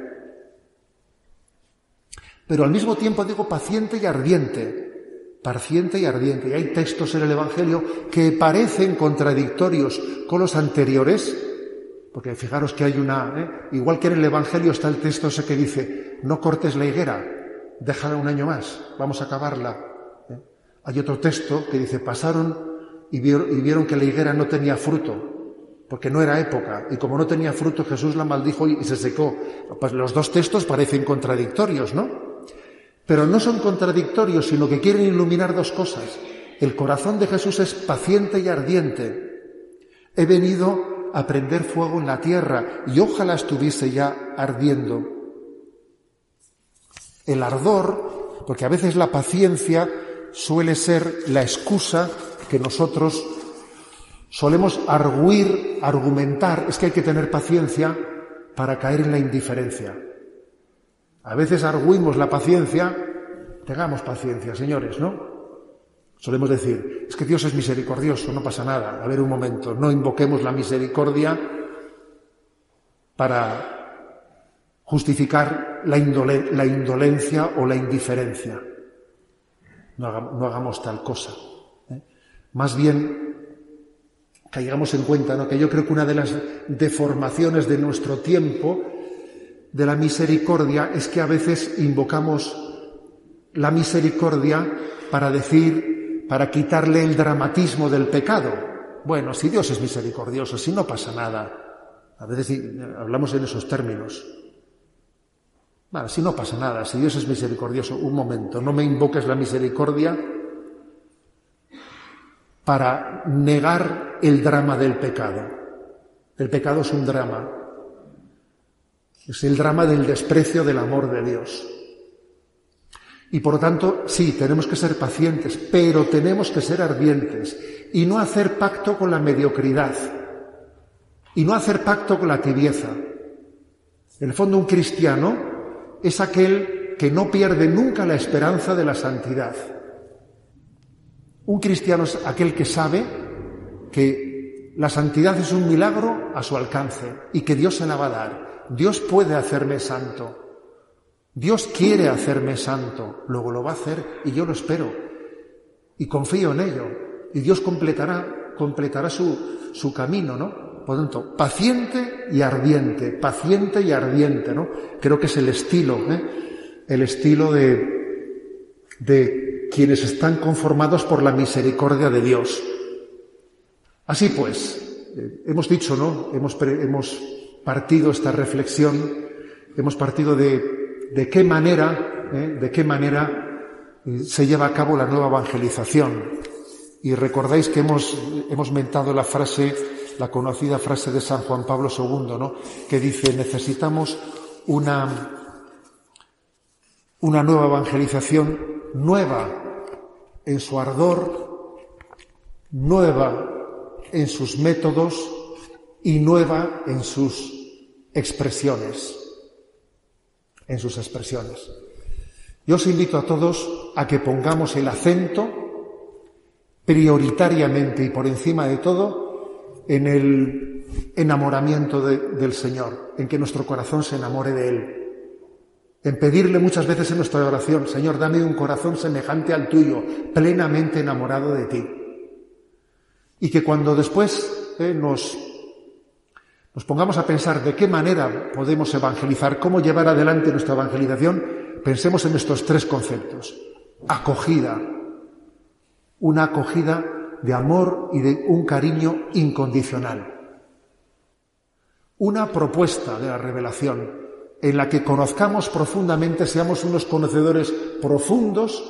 [2.46, 6.48] pero al mismo tiempo digo paciente y ardiente, paciente y ardiente.
[6.48, 11.36] Y hay textos en el Evangelio que parecen contradictorios con los anteriores,
[12.12, 13.76] porque fijaros que hay una, ¿eh?
[13.76, 17.24] igual que en el Evangelio está el texto ese que dice, no cortes la higuera,
[17.80, 19.76] déjala un año más, vamos a acabarla.
[20.30, 20.38] ¿eh?
[20.84, 22.76] Hay otro texto que dice, pasaron
[23.10, 27.26] y vieron, que la higuera no tenía fruto, porque no era época, y como no
[27.26, 29.36] tenía fruto, Jesús la maldijo y se secó.
[29.80, 32.25] Pues los dos textos parecen contradictorios, ¿no?
[33.06, 36.18] Pero no son contradictorios, sino que quieren iluminar dos cosas.
[36.60, 39.26] El corazón de Jesús es paciente y ardiente.
[40.16, 45.04] He venido a prender fuego en la tierra y ojalá estuviese ya ardiendo.
[47.24, 49.88] El ardor, porque a veces la paciencia
[50.32, 52.10] suele ser la excusa
[52.48, 53.24] que nosotros
[54.30, 57.96] solemos arguir, argumentar, es que hay que tener paciencia
[58.54, 60.05] para caer en la indiferencia.
[61.26, 62.96] A veces arguimos la paciencia,
[63.64, 65.34] tengamos paciencia, señores, ¿no?
[66.18, 69.02] Solemos decir, es que Dios es misericordioso, no pasa nada.
[69.02, 71.36] A ver un momento, no invoquemos la misericordia
[73.16, 78.62] para justificar la, indolencia o la indiferencia.
[79.96, 81.32] No hagamos, tal cosa.
[81.90, 82.02] ¿eh?
[82.52, 83.34] Más bien,
[84.48, 85.48] caigamos en cuenta ¿no?
[85.48, 86.34] que yo creo que una de las
[86.68, 88.95] deformaciones de nuestro tiempo
[89.76, 92.56] de la misericordia es que a veces invocamos
[93.52, 94.66] la misericordia
[95.10, 98.54] para decir, para quitarle el dramatismo del pecado.
[99.04, 102.14] Bueno, si Dios es misericordioso, si no pasa nada.
[102.16, 102.58] A veces
[102.96, 104.24] hablamos en esos términos.
[105.90, 109.34] Bueno, si no pasa nada, si Dios es misericordioso, un momento, no me invoques la
[109.34, 110.18] misericordia
[112.64, 115.42] para negar el drama del pecado.
[116.38, 117.65] El pecado es un drama,
[119.28, 121.66] es el drama del desprecio del amor de Dios.
[123.32, 127.58] Y por lo tanto, sí, tenemos que ser pacientes, pero tenemos que ser ardientes
[127.92, 129.94] y no hacer pacto con la mediocridad
[131.34, 132.88] y no hacer pacto con la tibieza.
[134.20, 138.94] En el fondo, un cristiano es aquel que no pierde nunca la esperanza de la
[138.94, 139.54] santidad.
[141.46, 143.04] Un cristiano es aquel que sabe
[143.90, 148.06] que la santidad es un milagro a su alcance y que Dios se la va
[148.06, 150.42] a dar Dios puede hacerme santo.
[151.34, 154.90] Dios quiere hacerme santo, luego lo va a hacer y yo lo espero.
[155.98, 156.86] Y confío en ello.
[157.34, 160.84] Y Dios completará, completará su, su camino, ¿no?
[160.86, 164.68] Por lo tanto, paciente y ardiente, paciente y ardiente, ¿no?
[165.00, 166.84] Creo que es el estilo, ¿eh?
[166.88, 172.62] El estilo de, de quienes están conformados por la misericordia de Dios.
[174.06, 176.30] Así pues, eh, hemos dicho, ¿no?
[176.32, 177.20] Hemos, hemos
[177.66, 179.26] partido esta reflexión,
[179.76, 182.58] hemos partido de, de qué manera, ¿eh?
[182.60, 186.38] de qué manera eh, se lleva a cabo la nueva evangelización.
[187.02, 188.16] Y recordáis que hemos,
[188.48, 189.74] hemos mentado la frase,
[190.20, 192.54] la conocida frase de San Juan Pablo II, ¿no?
[192.88, 194.16] que dice, necesitamos
[194.68, 195.58] una,
[197.18, 198.60] una nueva evangelización
[198.94, 199.84] nueva
[200.44, 201.78] en su ardor,
[202.70, 203.50] nueva
[204.12, 205.32] en sus métodos
[206.04, 207.55] y nueva en sus
[208.16, 209.14] expresiones.
[210.66, 211.70] En sus expresiones.
[212.66, 215.46] Yo os invito a todos a que pongamos el acento
[216.84, 224.02] prioritariamente y por encima de todo en el enamoramiento del Señor, en que nuestro corazón
[224.02, 225.06] se enamore de Él
[226.06, 231.00] en pedirle muchas veces en nuestra oración, Señor, dame un corazón semejante al tuyo, plenamente
[231.00, 231.84] enamorado de ti.
[233.40, 235.36] Y que cuando después eh, nos,
[236.76, 241.42] nos pongamos a pensar de qué manera podemos evangelizar, cómo llevar adelante nuestra evangelización,
[241.82, 243.56] pensemos en estos tres conceptos.
[244.06, 244.78] Acogida,
[246.20, 247.02] una acogida
[247.40, 250.34] de amor y de un cariño incondicional.
[252.18, 254.10] Una propuesta de la revelación,
[254.60, 257.70] en la que conozcamos profundamente, seamos unos conocedores
[258.02, 258.84] profundos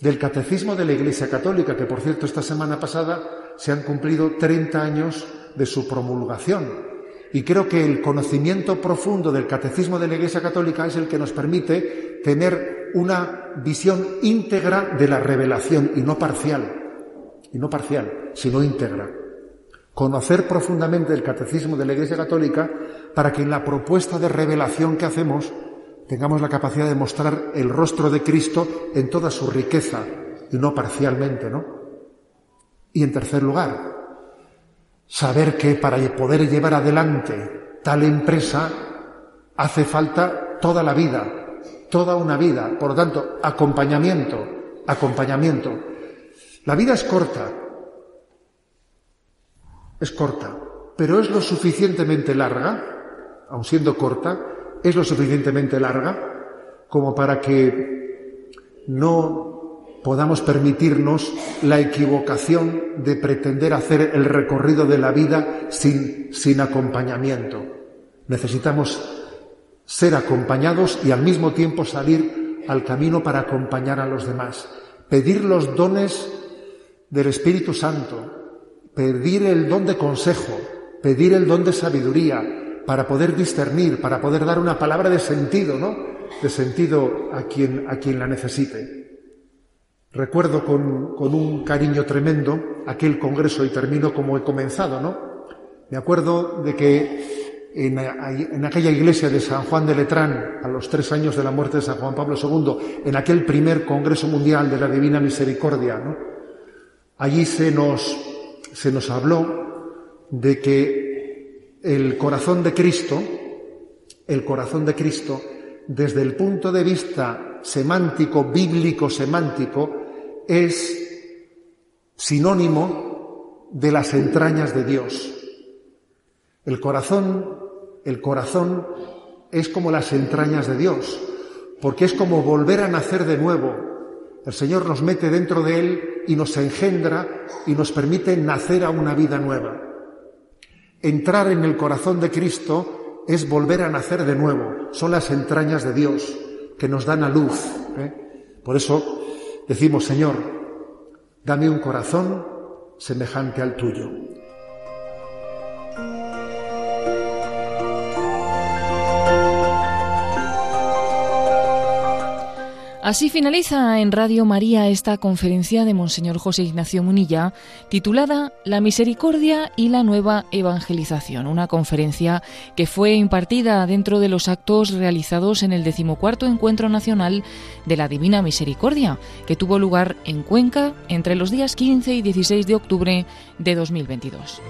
[0.00, 4.32] del catecismo de la Iglesia Católica, que por cierto esta semana pasada se han cumplido
[4.40, 6.85] 30 años de su promulgación.
[7.32, 11.18] Y creo que el conocimiento profundo del catecismo de la Iglesia Católica es el que
[11.18, 18.30] nos permite tener una visión íntegra de la revelación y no parcial, y no parcial,
[18.34, 19.10] sino íntegra
[19.96, 22.70] conocer profundamente el catecismo de la Iglesia Católica
[23.14, 25.50] para que en la propuesta de revelación que hacemos
[26.06, 30.04] tengamos la capacidad de mostrar el rostro de Cristo en toda su riqueza
[30.52, 31.64] y no parcialmente, ¿no?
[32.92, 33.95] Y en tercer lugar,
[35.06, 38.70] saber que para poder llevar adelante tal empresa
[39.56, 44.44] hace falta toda la vida, toda una vida, por lo tanto, acompañamiento,
[44.86, 45.72] acompañamiento.
[46.64, 47.52] La vida es corta,
[50.00, 50.56] es corta,
[50.96, 54.38] pero es lo suficientemente larga, aun siendo corta,
[54.82, 58.52] es lo suficientemente larga como para que
[58.88, 59.55] no
[60.06, 61.32] podamos permitirnos
[61.62, 67.64] la equivocación de pretender hacer el recorrido de la vida sin, sin acompañamiento.
[68.28, 69.02] Necesitamos
[69.84, 74.68] ser acompañados y al mismo tiempo salir al camino para acompañar a los demás.
[75.08, 76.32] Pedir los dones
[77.10, 80.56] del Espíritu Santo, pedir el don de consejo,
[81.02, 82.44] pedir el don de sabiduría,
[82.86, 85.96] para poder discernir, para poder dar una palabra de sentido, ¿no?
[86.40, 89.05] De sentido a quien, a quien la necesite.
[90.16, 95.36] Recuerdo con, un cariño tremendo aquel congreso y termino como he comenzado, ¿no?
[95.90, 100.88] Me acuerdo de que en, en, aquella iglesia de San Juan de Letrán, a los
[100.88, 104.70] tres años de la muerte de San Juan Pablo II, en aquel primer Congreso Mundial
[104.70, 106.16] de la Divina Misericordia, ¿no?
[107.18, 108.16] allí se nos
[108.72, 113.22] se nos habló de que el corazón de Cristo,
[114.26, 115.40] el corazón de Cristo,
[115.86, 120.05] desde el punto de vista semántico, bíblico semántico,
[120.48, 121.02] es
[122.16, 125.34] sinónimo de las entrañas de Dios.
[126.64, 127.58] El corazón,
[128.04, 128.86] el corazón
[129.52, 131.20] es como las entrañas de Dios,
[131.80, 133.86] porque es como volver a nacer de nuevo,
[134.46, 138.90] el Señor nos mete dentro de Él y nos engendra y nos permite nacer a
[138.90, 139.82] una vida nueva.
[141.02, 144.92] Entrar en el corazón de Cristo es volver a nacer de nuevo.
[144.92, 146.38] Son las entrañas de Dios
[146.78, 147.60] que nos dan a luz.
[147.98, 148.60] ¿eh?
[148.62, 149.15] Por eso
[149.68, 150.36] decimos, Señor,
[151.44, 152.46] dame un corazón
[152.98, 154.25] semejante al tuyo.
[163.06, 167.54] Así finaliza en Radio María esta conferencia de Monseñor José Ignacio Munilla,
[167.88, 172.42] titulada La Misericordia y la Nueva Evangelización, una conferencia
[172.74, 177.44] que fue impartida dentro de los actos realizados en el decimocuarto Encuentro Nacional
[177.84, 182.66] de la Divina Misericordia, que tuvo lugar en Cuenca entre los días 15 y 16
[182.66, 183.24] de octubre
[183.60, 184.60] de 2022.